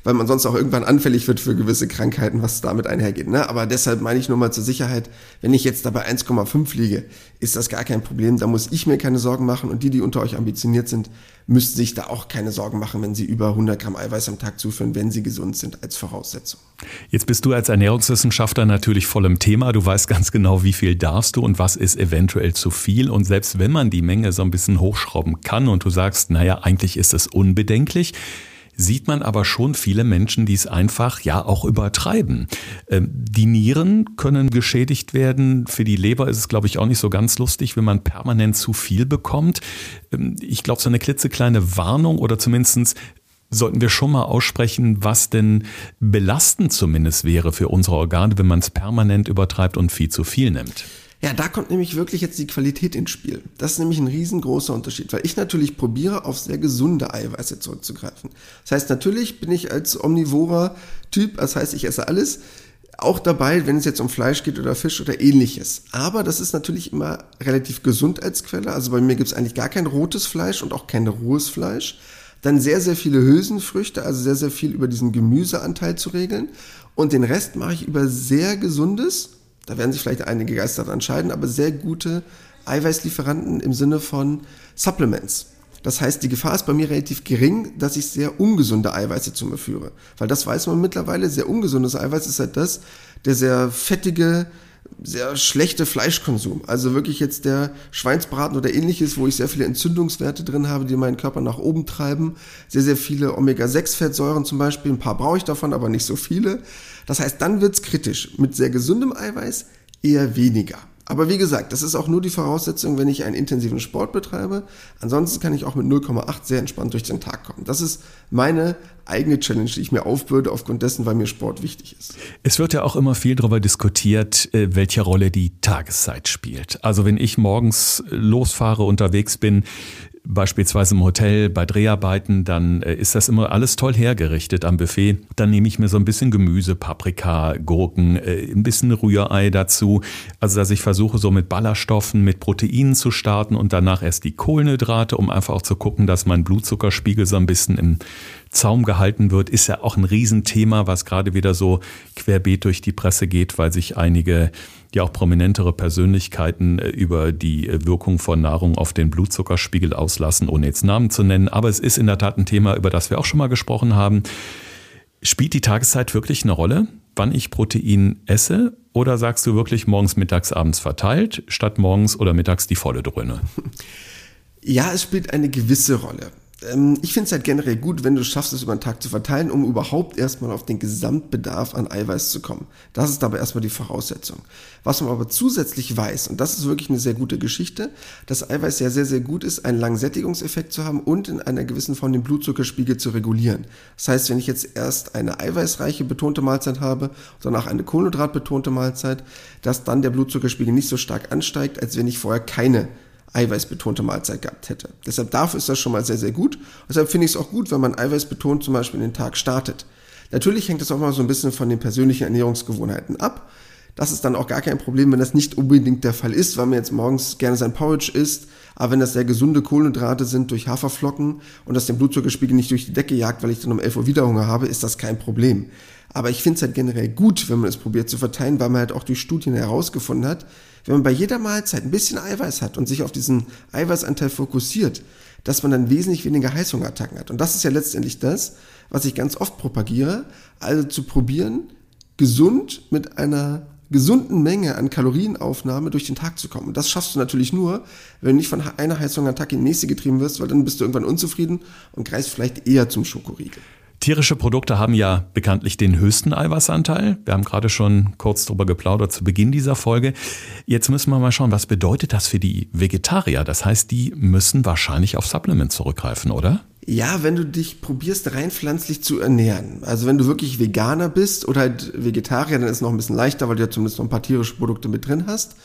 weil 0.04 0.14
man 0.14 0.26
sonst 0.26 0.46
auch 0.46 0.54
irgendwann 0.54 0.84
anfällig 0.84 1.28
wird 1.28 1.38
für 1.38 1.54
gewisse 1.54 1.86
Krankheiten, 1.86 2.40
was 2.40 2.62
damit 2.62 2.86
einhergeht. 2.86 3.28
Ne? 3.28 3.46
Aber 3.46 3.66
deshalb 3.66 4.00
meine 4.00 4.18
ich 4.18 4.30
nur 4.30 4.38
mal 4.38 4.52
zur 4.52 4.64
Sicherheit, 4.64 5.10
wenn 5.42 5.52
ich 5.52 5.64
jetzt 5.64 5.84
dabei 5.84 6.08
1,5 6.08 6.74
liege, 6.78 7.04
ist 7.40 7.56
das 7.56 7.68
gar 7.68 7.84
kein 7.84 8.00
Problem. 8.00 8.38
Da 8.38 8.46
muss 8.46 8.68
ich 8.70 8.86
mir 8.86 8.96
keine 8.96 9.18
Sorgen 9.18 9.44
machen 9.44 9.68
und 9.68 9.82
die, 9.82 9.90
die 9.90 10.00
unter 10.00 10.20
euch 10.20 10.36
ambitioniert 10.36 10.88
sind, 10.88 11.10
müssten 11.46 11.76
sich 11.76 11.94
da 11.94 12.04
auch 12.04 12.28
keine 12.28 12.52
Sorgen 12.52 12.78
machen, 12.78 13.02
wenn 13.02 13.14
sie 13.14 13.24
über 13.24 13.48
100 13.48 13.80
Gramm 13.80 13.96
Eiweiß 13.96 14.28
am 14.28 14.38
Tag 14.38 14.60
zuführen, 14.60 14.94
wenn 14.94 15.10
sie 15.10 15.22
gesund 15.22 15.56
sind 15.56 15.82
als 15.82 15.96
Voraussetzung. 15.96 16.60
Jetzt 17.10 17.26
bist 17.26 17.44
du 17.44 17.52
als 17.52 17.68
Ernährungswissenschaftler 17.68 18.66
natürlich 18.66 19.06
voll 19.06 19.26
im 19.26 19.38
Thema. 19.38 19.72
Du 19.72 19.84
weißt 19.84 20.06
ganz 20.06 20.30
genau, 20.30 20.62
wie 20.62 20.72
viel 20.72 20.94
darfst 20.94 21.36
du 21.36 21.42
und 21.42 21.58
was 21.58 21.76
ist 21.76 21.98
eventuell 21.98 22.54
zu 22.54 22.70
viel. 22.70 23.09
Und 23.10 23.24
selbst 23.24 23.58
wenn 23.58 23.70
man 23.70 23.90
die 23.90 24.02
Menge 24.02 24.32
so 24.32 24.42
ein 24.42 24.50
bisschen 24.50 24.80
hochschrauben 24.80 25.40
kann 25.40 25.68
und 25.68 25.84
du 25.84 25.90
sagst, 25.90 26.30
naja, 26.30 26.60
eigentlich 26.62 26.96
ist 26.96 27.14
es 27.14 27.26
unbedenklich, 27.26 28.14
sieht 28.80 29.06
man 29.06 29.22
aber 29.22 29.44
schon 29.44 29.74
viele 29.74 30.04
Menschen, 30.04 30.46
die 30.46 30.54
es 30.54 30.66
einfach 30.66 31.20
ja 31.20 31.44
auch 31.44 31.64
übertreiben. 31.64 32.48
Ähm, 32.88 33.10
die 33.12 33.46
Nieren 33.46 34.16
können 34.16 34.50
geschädigt 34.50 35.14
werden. 35.14 35.66
Für 35.66 35.84
die 35.84 35.96
Leber 35.96 36.28
ist 36.28 36.38
es, 36.38 36.48
glaube 36.48 36.66
ich, 36.66 36.78
auch 36.78 36.86
nicht 36.86 36.98
so 36.98 37.10
ganz 37.10 37.38
lustig, 37.38 37.76
wenn 37.76 37.84
man 37.84 38.02
permanent 38.02 38.56
zu 38.56 38.72
viel 38.72 39.06
bekommt. 39.06 39.60
Ähm, 40.12 40.36
ich 40.40 40.62
glaube, 40.62 40.80
so 40.80 40.88
eine 40.88 40.98
klitzekleine 40.98 41.76
Warnung 41.76 42.18
oder 42.18 42.38
zumindestens 42.38 42.94
sollten 43.50 43.80
wir 43.80 43.88
schon 43.88 44.12
mal 44.12 44.22
aussprechen, 44.22 45.02
was 45.02 45.28
denn 45.28 45.64
belastend 45.98 46.72
zumindest 46.72 47.24
wäre 47.24 47.52
für 47.52 47.68
unsere 47.68 47.96
Organe, 47.96 48.38
wenn 48.38 48.46
man 48.46 48.60
es 48.60 48.70
permanent 48.70 49.28
übertreibt 49.28 49.76
und 49.76 49.90
viel 49.90 50.08
zu 50.08 50.24
viel 50.24 50.52
nimmt. 50.52 50.84
Ja, 51.22 51.34
da 51.34 51.48
kommt 51.48 51.70
nämlich 51.70 51.96
wirklich 51.96 52.22
jetzt 52.22 52.38
die 52.38 52.46
Qualität 52.46 52.94
ins 52.94 53.10
Spiel. 53.10 53.42
Das 53.58 53.72
ist 53.72 53.78
nämlich 53.78 53.98
ein 53.98 54.06
riesengroßer 54.06 54.72
Unterschied, 54.72 55.12
weil 55.12 55.20
ich 55.24 55.36
natürlich 55.36 55.76
probiere, 55.76 56.24
auf 56.24 56.38
sehr 56.38 56.56
gesunde 56.56 57.12
Eiweiße 57.12 57.60
zurückzugreifen. 57.60 58.30
Das 58.62 58.72
heißt, 58.72 58.90
natürlich 58.90 59.38
bin 59.40 59.52
ich 59.52 59.70
als 59.70 60.02
omnivorer 60.02 60.76
Typ, 61.10 61.36
das 61.36 61.56
heißt, 61.56 61.74
ich 61.74 61.84
esse 61.84 62.08
alles, 62.08 62.40
auch 62.96 63.18
dabei, 63.18 63.66
wenn 63.66 63.76
es 63.76 63.84
jetzt 63.84 64.00
um 64.00 64.08
Fleisch 64.08 64.42
geht 64.42 64.58
oder 64.58 64.74
Fisch 64.74 65.00
oder 65.00 65.20
ähnliches. 65.20 65.82
Aber 65.92 66.22
das 66.22 66.40
ist 66.40 66.52
natürlich 66.52 66.92
immer 66.92 67.18
relativ 67.42 67.82
gesund 67.82 68.22
als 68.22 68.44
Quelle. 68.44 68.72
Also 68.72 68.90
bei 68.90 69.00
mir 69.00 69.16
gibt 69.16 69.28
es 69.28 69.34
eigentlich 69.34 69.54
gar 69.54 69.68
kein 69.68 69.86
rotes 69.86 70.26
Fleisch 70.26 70.62
und 70.62 70.72
auch 70.72 70.86
kein 70.86 71.06
rohes 71.06 71.48
Fleisch. 71.48 71.98
Dann 72.42 72.60
sehr, 72.60 72.80
sehr 72.80 72.96
viele 72.96 73.20
Hülsenfrüchte, 73.20 74.02
also 74.02 74.22
sehr, 74.22 74.34
sehr 74.34 74.50
viel 74.50 74.72
über 74.72 74.88
diesen 74.88 75.12
Gemüseanteil 75.12 75.96
zu 75.96 76.10
regeln. 76.10 76.48
Und 76.94 77.12
den 77.12 77.24
Rest 77.24 77.56
mache 77.56 77.74
ich 77.74 77.88
über 77.88 78.06
sehr 78.06 78.56
gesundes, 78.56 79.30
da 79.66 79.78
werden 79.78 79.92
sich 79.92 80.02
vielleicht 80.02 80.26
einige 80.26 80.54
Geister 80.54 80.88
entscheiden, 80.88 81.30
aber 81.30 81.46
sehr 81.46 81.70
gute 81.72 82.22
Eiweißlieferanten 82.64 83.60
im 83.60 83.72
Sinne 83.72 84.00
von 84.00 84.40
Supplements. 84.74 85.46
Das 85.82 86.00
heißt, 86.00 86.22
die 86.22 86.28
Gefahr 86.28 86.54
ist 86.54 86.66
bei 86.66 86.74
mir 86.74 86.90
relativ 86.90 87.24
gering, 87.24 87.78
dass 87.78 87.96
ich 87.96 88.06
sehr 88.08 88.38
ungesunde 88.38 88.92
Eiweiße 88.92 89.32
zu 89.32 89.46
mir 89.46 89.56
führe. 89.56 89.92
Weil 90.18 90.28
das 90.28 90.46
weiß 90.46 90.66
man 90.66 90.80
mittlerweile, 90.80 91.30
sehr 91.30 91.48
ungesundes 91.48 91.96
Eiweiß 91.96 92.26
ist 92.26 92.38
halt 92.38 92.56
das, 92.56 92.80
der 93.24 93.34
sehr 93.34 93.70
fettige, 93.70 94.46
sehr 95.02 95.36
schlechte 95.36 95.86
Fleischkonsum. 95.86 96.62
Also 96.66 96.94
wirklich 96.94 97.20
jetzt 97.20 97.44
der 97.44 97.72
Schweinsbraten 97.90 98.56
oder 98.56 98.72
ähnliches, 98.72 99.16
wo 99.16 99.26
ich 99.26 99.36
sehr 99.36 99.48
viele 99.48 99.64
Entzündungswerte 99.64 100.44
drin 100.44 100.68
habe, 100.68 100.84
die 100.84 100.96
meinen 100.96 101.16
Körper 101.16 101.40
nach 101.40 101.58
oben 101.58 101.86
treiben. 101.86 102.36
Sehr, 102.68 102.82
sehr 102.82 102.96
viele 102.96 103.36
Omega-6-Fettsäuren 103.36 104.44
zum 104.44 104.58
Beispiel. 104.58 104.92
Ein 104.92 104.98
paar 104.98 105.16
brauche 105.16 105.38
ich 105.38 105.44
davon, 105.44 105.72
aber 105.72 105.88
nicht 105.88 106.04
so 106.04 106.16
viele. 106.16 106.62
Das 107.06 107.20
heißt, 107.20 107.40
dann 107.40 107.60
wird's 107.60 107.82
kritisch. 107.82 108.38
Mit 108.38 108.54
sehr 108.54 108.70
gesundem 108.70 109.12
Eiweiß 109.12 109.66
eher 110.02 110.36
weniger. 110.36 110.78
Aber 111.10 111.28
wie 111.28 111.38
gesagt, 111.38 111.72
das 111.72 111.82
ist 111.82 111.96
auch 111.96 112.06
nur 112.06 112.20
die 112.20 112.30
Voraussetzung, 112.30 112.96
wenn 112.96 113.08
ich 113.08 113.24
einen 113.24 113.34
intensiven 113.34 113.80
Sport 113.80 114.12
betreibe. 114.12 114.62
Ansonsten 115.00 115.40
kann 115.40 115.52
ich 115.52 115.64
auch 115.64 115.74
mit 115.74 115.84
0,8 115.84 116.34
sehr 116.44 116.60
entspannt 116.60 116.92
durch 116.92 117.02
den 117.02 117.18
Tag 117.18 117.42
kommen. 117.42 117.64
Das 117.64 117.80
ist 117.80 118.04
meine 118.30 118.76
eigene 119.06 119.40
Challenge, 119.40 119.68
die 119.68 119.80
ich 119.80 119.90
mir 119.90 120.06
aufbürde, 120.06 120.52
aufgrund 120.52 120.84
dessen, 120.84 121.06
weil 121.06 121.16
mir 121.16 121.26
Sport 121.26 121.64
wichtig 121.64 121.96
ist. 121.98 122.14
Es 122.44 122.60
wird 122.60 122.74
ja 122.74 122.84
auch 122.84 122.94
immer 122.94 123.16
viel 123.16 123.34
darüber 123.34 123.58
diskutiert, 123.58 124.54
äh, 124.54 124.76
welche 124.76 125.02
Rolle 125.02 125.32
die 125.32 125.60
Tageszeit 125.60 126.28
spielt. 126.28 126.84
Also 126.84 127.04
wenn 127.04 127.16
ich 127.16 127.36
morgens 127.36 128.04
losfahre, 128.08 128.84
unterwegs 128.84 129.36
bin, 129.36 129.64
beispielsweise 130.24 130.94
im 130.94 131.02
Hotel 131.02 131.48
bei 131.48 131.66
Dreharbeiten, 131.66 132.44
dann 132.44 132.82
äh, 132.82 132.94
ist 132.94 133.14
das 133.14 133.28
immer 133.28 133.52
alles 133.52 133.76
toll 133.76 133.94
hergerichtet 133.94 134.64
am 134.64 134.76
Buffet. 134.76 135.18
Dann 135.36 135.50
nehme 135.50 135.66
ich 135.66 135.78
mir 135.78 135.88
so 135.88 135.96
ein 135.96 136.04
bisschen 136.04 136.30
Gemüse, 136.30 136.74
Paprika, 136.74 137.54
Gurken, 137.56 138.16
äh, 138.16 138.50
ein 138.50 138.62
bisschen 138.62 138.92
Rührei 138.92 139.50
dazu. 139.50 140.02
Also 140.38 140.60
dass 140.60 140.70
ich 140.70 140.82
versuche 140.82 141.18
so 141.18 141.30
mit 141.30 141.48
Ballaststoffen, 141.48 142.22
mit 142.22 142.40
Proteinen 142.40 142.94
zu 142.94 143.10
starten 143.10 143.56
und 143.56 143.72
danach 143.72 144.02
erst 144.02 144.24
die 144.24 144.32
Kohlenhydrate, 144.32 145.16
um 145.16 145.30
einfach 145.30 145.54
auch 145.54 145.62
zu 145.62 145.76
gucken, 145.76 146.06
dass 146.06 146.26
mein 146.26 146.44
Blutzuckerspiegel 146.44 147.26
so 147.26 147.36
ein 147.36 147.46
bisschen 147.46 147.78
im 147.78 147.98
Zaum 148.50 148.84
gehalten 148.84 149.30
wird, 149.30 149.48
ist 149.48 149.68
ja 149.68 149.82
auch 149.82 149.96
ein 149.96 150.04
Riesenthema, 150.04 150.86
was 150.86 151.04
gerade 151.04 151.34
wieder 151.34 151.54
so 151.54 151.80
querbeet 152.16 152.64
durch 152.64 152.80
die 152.80 152.92
Presse 152.92 153.26
geht, 153.26 153.58
weil 153.58 153.72
sich 153.72 153.96
einige 153.96 154.50
ja 154.94 155.02
auch 155.02 155.12
prominentere 155.12 155.72
Persönlichkeiten 155.72 156.78
äh, 156.78 156.88
über 156.88 157.32
die 157.32 157.68
äh, 157.68 157.84
Wirkung 157.84 158.18
von 158.18 158.40
Nahrung 158.40 158.76
auf 158.76 158.92
den 158.92 159.10
Blutzuckerspiegel 159.10 159.92
auslassen, 159.92 160.48
ohne 160.48 160.66
jetzt 160.66 160.84
Namen 160.84 161.10
zu 161.10 161.22
nennen. 161.22 161.48
Aber 161.48 161.68
es 161.68 161.78
ist 161.78 161.98
in 161.98 162.06
der 162.06 162.18
Tat 162.18 162.38
ein 162.38 162.46
Thema, 162.46 162.76
über 162.76 162.90
das 162.90 163.10
wir 163.10 163.18
auch 163.18 163.24
schon 163.24 163.38
mal 163.38 163.48
gesprochen 163.48 163.94
haben. 163.94 164.22
Spielt 165.22 165.52
die 165.52 165.60
Tageszeit 165.60 166.14
wirklich 166.14 166.44
eine 166.44 166.52
Rolle, 166.52 166.86
wann 167.14 167.34
ich 167.34 167.50
Protein 167.50 168.20
esse? 168.26 168.76
Oder 168.92 169.18
sagst 169.18 169.46
du 169.46 169.54
wirklich 169.54 169.86
morgens, 169.86 170.16
mittags, 170.16 170.52
abends 170.52 170.80
verteilt, 170.80 171.44
statt 171.46 171.78
morgens 171.78 172.18
oder 172.18 172.32
mittags 172.32 172.66
die 172.66 172.76
volle 172.76 173.02
Dröhne? 173.02 173.40
Ja, 174.62 174.92
es 174.92 175.02
spielt 175.02 175.32
eine 175.32 175.48
gewisse 175.48 175.94
Rolle. 175.94 176.32
Ähm, 176.68 176.98
ich 177.02 177.12
finde 177.12 177.26
es 177.26 177.32
halt 177.32 177.44
generell 177.44 177.76
gut, 177.76 178.04
wenn 178.04 178.14
du 178.14 178.24
schaffst, 178.24 178.52
es 178.52 178.62
über 178.62 178.74
den 178.74 178.80
Tag 178.80 179.02
zu 179.02 179.08
verteilen, 179.08 179.50
um 179.50 179.64
überhaupt 179.64 180.18
erstmal 180.18 180.50
auf 180.50 180.66
den 180.66 180.78
Gesamtbedarf 180.78 181.74
an 181.74 181.90
Eiweiß 181.90 182.30
zu 182.30 182.40
kommen. 182.40 182.66
Das 182.92 183.10
ist 183.10 183.24
aber 183.24 183.38
erstmal 183.38 183.62
die 183.62 183.70
Voraussetzung. 183.70 184.38
Was 184.84 185.00
man 185.00 185.10
aber 185.10 185.28
zusätzlich 185.28 185.96
weiß, 185.96 186.28
und 186.28 186.40
das 186.40 186.58
ist 186.58 186.66
wirklich 186.66 186.90
eine 186.90 186.98
sehr 186.98 187.14
gute 187.14 187.38
Geschichte, 187.38 187.90
dass 188.26 188.48
Eiweiß 188.48 188.78
ja 188.80 188.90
sehr, 188.90 189.04
sehr 189.04 189.20
gut 189.20 189.44
ist, 189.44 189.64
einen 189.64 189.78
langen 189.78 189.96
Sättigungseffekt 189.96 190.72
zu 190.72 190.84
haben 190.84 191.00
und 191.00 191.28
in 191.28 191.40
einer 191.40 191.64
gewissen 191.64 191.94
Form 191.94 192.12
den 192.12 192.22
Blutzuckerspiegel 192.22 192.96
zu 192.96 193.10
regulieren. 193.10 193.66
Das 193.96 194.08
heißt, 194.08 194.30
wenn 194.30 194.38
ich 194.38 194.46
jetzt 194.46 194.76
erst 194.76 195.14
eine 195.14 195.40
eiweißreiche 195.40 196.04
betonte 196.04 196.42
Mahlzeit 196.42 196.80
habe 196.80 197.10
danach 197.42 197.66
eine 197.66 197.82
kohlenhydratbetonte 197.82 198.70
Mahlzeit, 198.70 199.24
dass 199.62 199.84
dann 199.84 200.02
der 200.02 200.10
Blutzuckerspiegel 200.10 200.72
nicht 200.72 200.88
so 200.88 200.96
stark 200.96 201.32
ansteigt, 201.32 201.82
als 201.82 201.96
wenn 201.96 202.06
ich 202.06 202.18
vorher 202.18 202.40
keine 202.40 202.88
eiweißbetonte 203.32 204.02
Mahlzeit 204.02 204.42
gehabt 204.42 204.68
hätte. 204.68 204.90
Deshalb 205.06 205.30
dafür 205.30 205.58
ist 205.58 205.68
das 205.68 205.78
schon 205.78 205.92
mal 205.92 206.04
sehr, 206.04 206.18
sehr 206.18 206.32
gut. 206.32 206.58
Deshalb 206.88 207.10
finde 207.10 207.26
ich 207.26 207.32
es 207.32 207.36
auch 207.36 207.50
gut, 207.50 207.70
wenn 207.70 207.80
man 207.80 207.96
eiweißbetont 207.96 208.64
zum 208.64 208.74
Beispiel 208.74 209.00
in 209.00 209.08
den 209.08 209.14
Tag 209.14 209.36
startet. 209.36 209.86
Natürlich 210.32 210.68
hängt 210.68 210.80
das 210.80 210.90
auch 210.92 210.98
mal 210.98 211.12
so 211.12 211.22
ein 211.22 211.28
bisschen 211.28 211.52
von 211.52 211.68
den 211.68 211.78
persönlichen 211.78 212.24
Ernährungsgewohnheiten 212.24 213.20
ab. 213.20 213.50
Das 213.96 214.12
ist 214.12 214.24
dann 214.24 214.36
auch 214.36 214.46
gar 214.46 214.62
kein 214.62 214.78
Problem, 214.78 215.12
wenn 215.12 215.18
das 215.18 215.34
nicht 215.34 215.58
unbedingt 215.58 216.04
der 216.04 216.14
Fall 216.14 216.32
ist, 216.32 216.56
weil 216.56 216.66
man 216.66 216.78
jetzt 216.78 216.92
morgens 216.92 217.38
gerne 217.38 217.56
sein 217.56 217.74
Porridge 217.74 218.12
isst, 218.14 218.46
aber 218.76 218.92
wenn 218.92 219.00
das 219.00 219.12
sehr 219.12 219.24
gesunde 219.24 219.62
Kohlenhydrate 219.62 220.24
sind 220.24 220.50
durch 220.50 220.68
Haferflocken 220.68 221.40
und 221.64 221.74
das 221.74 221.86
den 221.86 221.98
Blutzuckerspiegel 221.98 222.54
nicht 222.54 222.70
durch 222.70 222.86
die 222.86 222.92
Decke 222.92 223.14
jagt, 223.14 223.42
weil 223.42 223.50
ich 223.50 223.60
dann 223.60 223.72
um 223.72 223.80
11 223.80 223.96
Uhr 223.96 224.06
wieder 224.06 224.26
Hunger 224.26 224.46
habe, 224.46 224.68
ist 224.68 224.82
das 224.82 224.96
kein 224.96 225.18
Problem. 225.18 225.66
Aber 226.12 226.30
ich 226.30 226.42
finde 226.42 226.56
es 226.56 226.62
halt 226.62 226.74
generell 226.74 227.08
gut, 227.08 227.48
wenn 227.48 227.60
man 227.60 227.68
es 227.68 227.76
probiert 227.76 228.10
zu 228.10 228.18
verteilen, 228.18 228.58
weil 228.58 228.68
man 228.68 228.80
halt 228.80 228.92
auch 228.92 229.04
durch 229.04 229.20
Studien 229.20 229.54
herausgefunden 229.54 230.28
hat, 230.28 230.44
wenn 230.84 230.96
man 230.96 231.02
bei 231.02 231.10
jeder 231.10 231.38
Mahlzeit 231.38 231.84
ein 231.84 231.90
bisschen 231.90 232.18
Eiweiß 232.18 232.62
hat 232.62 232.78
und 232.78 232.88
sich 232.88 233.02
auf 233.02 233.12
diesen 233.12 233.46
Eiweißanteil 233.72 234.30
fokussiert, 234.30 235.02
dass 235.44 235.62
man 235.62 235.72
dann 235.72 235.90
wesentlich 235.90 236.24
weniger 236.24 236.52
Heißhungerattacken 236.52 237.18
hat. 237.18 237.30
Und 237.30 237.40
das 237.40 237.54
ist 237.54 237.62
ja 237.62 237.70
letztendlich 237.70 238.18
das, 238.18 238.56
was 238.88 239.04
ich 239.04 239.14
ganz 239.14 239.36
oft 239.36 239.56
propagiere, 239.58 240.24
also 240.58 240.82
zu 240.84 241.04
probieren, 241.04 241.72
gesund 242.16 242.82
mit 242.90 243.18
einer 243.18 243.66
gesunden 243.90 244.42
Menge 244.42 244.76
an 244.76 244.88
Kalorienaufnahme 244.88 245.90
durch 245.90 246.06
den 246.06 246.14
Tag 246.14 246.38
zu 246.38 246.48
kommen. 246.48 246.68
Und 246.68 246.76
das 246.76 246.88
schaffst 246.88 247.14
du 247.14 247.18
natürlich 247.18 247.52
nur, 247.52 247.84
wenn 248.20 248.30
du 248.30 248.36
nicht 248.36 248.48
von 248.48 248.62
einer 248.76 248.98
Heißhungerattacke 248.98 249.56
in 249.56 249.62
die 249.62 249.68
nächste 249.68 249.88
getrieben 249.88 250.20
wirst, 250.20 250.40
weil 250.40 250.48
dann 250.48 250.64
bist 250.64 250.80
du 250.80 250.84
irgendwann 250.84 251.04
unzufrieden 251.04 251.60
und 251.92 252.08
greifst 252.08 252.30
vielleicht 252.30 252.68
eher 252.68 252.88
zum 252.88 253.04
Schokoriegel. 253.04 253.62
Tierische 254.00 254.34
Produkte 254.34 254.78
haben 254.78 254.94
ja 254.94 255.26
bekanntlich 255.34 255.76
den 255.76 255.98
höchsten 255.98 256.32
Eiweißanteil. 256.32 257.18
Wir 257.22 257.34
haben 257.34 257.44
gerade 257.44 257.68
schon 257.68 258.14
kurz 258.16 258.46
darüber 258.46 258.64
geplaudert 258.64 259.12
zu 259.12 259.22
Beginn 259.24 259.52
dieser 259.52 259.76
Folge. 259.76 260.14
Jetzt 260.64 260.88
müssen 260.88 261.10
wir 261.10 261.18
mal 261.18 261.32
schauen, 261.32 261.52
was 261.52 261.66
bedeutet 261.66 262.14
das 262.14 262.26
für 262.26 262.38
die 262.38 262.70
Vegetarier? 262.72 263.44
Das 263.44 263.66
heißt, 263.66 263.90
die 263.90 264.14
müssen 264.16 264.64
wahrscheinlich 264.64 265.18
auf 265.18 265.26
Supplements 265.26 265.76
zurückgreifen, 265.76 266.30
oder? 266.30 266.64
Ja, 266.86 267.22
wenn 267.22 267.36
du 267.36 267.44
dich 267.44 267.82
probierst, 267.82 268.34
rein 268.34 268.50
pflanzlich 268.50 269.04
zu 269.04 269.20
ernähren. 269.20 269.84
Also 269.84 270.06
wenn 270.06 270.16
du 270.16 270.24
wirklich 270.24 270.58
Veganer 270.58 271.10
bist 271.10 271.46
oder 271.46 271.60
halt 271.60 271.92
Vegetarier, 271.94 272.58
dann 272.58 272.68
ist 272.68 272.76
es 272.76 272.80
noch 272.80 272.88
ein 272.88 272.96
bisschen 272.96 273.16
leichter, 273.16 273.50
weil 273.50 273.56
du 273.56 273.64
ja 273.64 273.70
zumindest 273.70 273.98
noch 273.98 274.06
ein 274.06 274.10
paar 274.10 274.22
tierische 274.22 274.54
Produkte 274.54 274.88
mit 274.88 275.06
drin 275.06 275.24
hast 275.26 275.56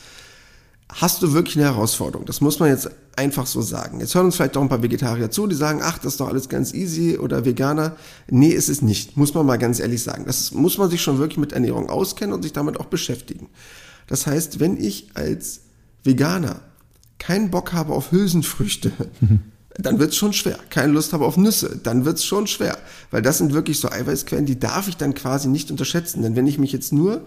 hast 0.90 1.22
du 1.22 1.34
wirklich 1.34 1.58
eine 1.58 1.66
Herausforderung. 1.66 2.26
Das 2.26 2.42
muss 2.42 2.60
man 2.60 2.70
jetzt 2.70 2.90
einfach 3.16 3.48
so 3.48 3.62
sagen. 3.62 4.00
Jetzt 4.00 4.16
hören 4.16 4.26
uns 4.26 4.36
vielleicht 4.36 4.56
auch 4.58 4.62
ein 4.62 4.70
paar 4.70 4.84
Vegetarier 4.84 5.32
zu, 5.32 5.48
die 5.48 5.56
sagen, 5.56 5.82
ach, 5.84 5.98
das 5.98 6.14
ist 6.14 6.20
doch 6.20 6.28
alles 6.28 6.50
ganz 6.50 6.74
easy 6.74 7.18
oder 7.18 7.46
Veganer. 7.46 7.96
Nee, 8.30 8.50
ist 8.50 8.70
es 8.70 8.82
nicht. 8.82 9.18
Muss 9.18 9.34
man 9.34 9.46
mal 9.46 9.58
ganz 9.58 9.80
ehrlich 9.80 10.04
sagen. 10.04 10.26
Das 10.26 10.52
muss 10.52 10.78
man 10.78 10.90
sich 10.90 11.02
schon 11.02 11.18
wirklich 11.18 11.38
mit 11.38 11.54
Ernährung 11.54 11.90
auskennen 11.90 12.34
und 12.34 12.44
sich 12.44 12.54
damit 12.54 12.80
auch 12.80 12.86
beschäftigen. 12.86 13.50
Das 14.08 14.28
heißt, 14.28 14.60
wenn 14.60 14.78
ich 14.78 15.10
als 15.16 15.62
Veganer 16.04 16.62
keinen 17.18 17.50
Bock 17.50 17.74
habe 17.74 17.94
auf 17.94 18.12
Hülsenfrüchte, 18.12 18.92
dann 19.78 20.00
wird's 20.00 20.16
schon 20.16 20.34
schwer. 20.34 20.60
Keine 20.70 20.94
Lust 20.94 21.14
habe 21.14 21.26
auf 21.26 21.38
Nüsse, 21.38 21.80
dann 21.82 22.06
wird's 22.06 22.24
schon 22.24 22.48
schwer. 22.48 22.78
Weil 23.12 23.22
das 23.22 23.40
sind 23.40 23.54
wirklich 23.54 23.80
so 23.80 23.90
Eiweißquellen, 23.90 24.46
die 24.46 24.60
darf 24.60 24.88
ich 24.88 24.98
dann 24.98 25.16
quasi 25.16 25.48
nicht 25.48 25.72
unterschätzen. 25.72 26.22
Denn 26.22 26.36
wenn 26.36 26.48
ich 26.48 26.60
mich 26.60 26.72
jetzt 26.72 26.94
nur 26.94 27.26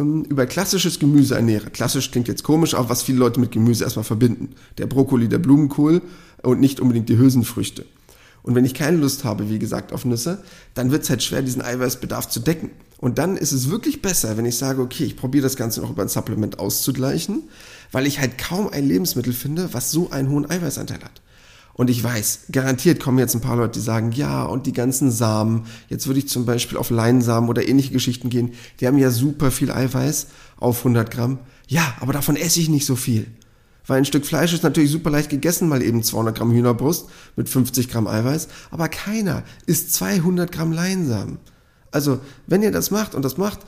über 0.00 0.46
klassisches 0.46 0.98
Gemüse 0.98 1.34
ernähre. 1.34 1.70
Klassisch 1.70 2.10
klingt 2.10 2.28
jetzt 2.28 2.42
komisch, 2.42 2.74
aber 2.74 2.88
was 2.88 3.02
viele 3.02 3.18
Leute 3.18 3.40
mit 3.40 3.52
Gemüse 3.52 3.84
erstmal 3.84 4.04
verbinden. 4.04 4.50
Der 4.78 4.86
Brokkoli, 4.86 5.28
der 5.28 5.38
Blumenkohl 5.38 6.02
und 6.42 6.60
nicht 6.60 6.80
unbedingt 6.80 7.08
die 7.08 7.18
Hülsenfrüchte. 7.18 7.84
Und 8.42 8.54
wenn 8.54 8.64
ich 8.64 8.74
keine 8.74 8.96
Lust 8.96 9.24
habe, 9.24 9.50
wie 9.50 9.58
gesagt, 9.58 9.92
auf 9.92 10.04
Nüsse, 10.04 10.42
dann 10.74 10.90
wird 10.90 11.02
es 11.02 11.10
halt 11.10 11.22
schwer, 11.22 11.42
diesen 11.42 11.62
Eiweißbedarf 11.62 12.28
zu 12.28 12.40
decken. 12.40 12.70
Und 12.98 13.18
dann 13.18 13.36
ist 13.36 13.52
es 13.52 13.70
wirklich 13.70 14.02
besser, 14.02 14.36
wenn 14.36 14.44
ich 14.44 14.56
sage, 14.56 14.82
okay, 14.82 15.04
ich 15.04 15.16
probiere 15.16 15.42
das 15.42 15.56
Ganze 15.56 15.80
noch 15.80 15.90
über 15.90 16.02
ein 16.02 16.08
Supplement 16.08 16.58
auszugleichen, 16.58 17.44
weil 17.92 18.06
ich 18.06 18.20
halt 18.20 18.38
kaum 18.38 18.68
ein 18.68 18.86
Lebensmittel 18.86 19.32
finde, 19.32 19.72
was 19.72 19.90
so 19.90 20.10
einen 20.10 20.30
hohen 20.30 20.48
Eiweißanteil 20.48 21.00
hat. 21.02 21.22
Und 21.80 21.88
ich 21.88 22.04
weiß, 22.04 22.40
garantiert 22.52 23.00
kommen 23.00 23.18
jetzt 23.18 23.34
ein 23.34 23.40
paar 23.40 23.56
Leute, 23.56 23.78
die 23.78 23.82
sagen, 23.82 24.12
ja, 24.12 24.42
und 24.42 24.66
die 24.66 24.74
ganzen 24.74 25.10
Samen, 25.10 25.64
jetzt 25.88 26.06
würde 26.06 26.18
ich 26.18 26.28
zum 26.28 26.44
Beispiel 26.44 26.76
auf 26.76 26.90
Leinsamen 26.90 27.48
oder 27.48 27.66
ähnliche 27.66 27.90
Geschichten 27.90 28.28
gehen, 28.28 28.52
die 28.78 28.86
haben 28.86 28.98
ja 28.98 29.10
super 29.10 29.50
viel 29.50 29.70
Eiweiß 29.70 30.26
auf 30.58 30.80
100 30.80 31.10
Gramm. 31.10 31.38
Ja, 31.68 31.94
aber 32.00 32.12
davon 32.12 32.36
esse 32.36 32.60
ich 32.60 32.68
nicht 32.68 32.84
so 32.84 32.96
viel. 32.96 33.28
Weil 33.86 33.96
ein 33.96 34.04
Stück 34.04 34.26
Fleisch 34.26 34.52
ist 34.52 34.62
natürlich 34.62 34.90
super 34.90 35.08
leicht 35.08 35.30
gegessen, 35.30 35.70
mal 35.70 35.82
eben 35.82 36.02
200 36.02 36.36
Gramm 36.36 36.52
Hühnerbrust 36.52 37.08
mit 37.36 37.48
50 37.48 37.88
Gramm 37.88 38.06
Eiweiß, 38.06 38.48
aber 38.70 38.90
keiner 38.90 39.42
isst 39.64 39.94
200 39.94 40.52
Gramm 40.52 40.72
Leinsamen. 40.72 41.38
Also, 41.92 42.20
wenn 42.46 42.62
ihr 42.62 42.72
das 42.72 42.90
macht 42.90 43.14
und 43.14 43.24
das 43.24 43.38
macht, 43.38 43.60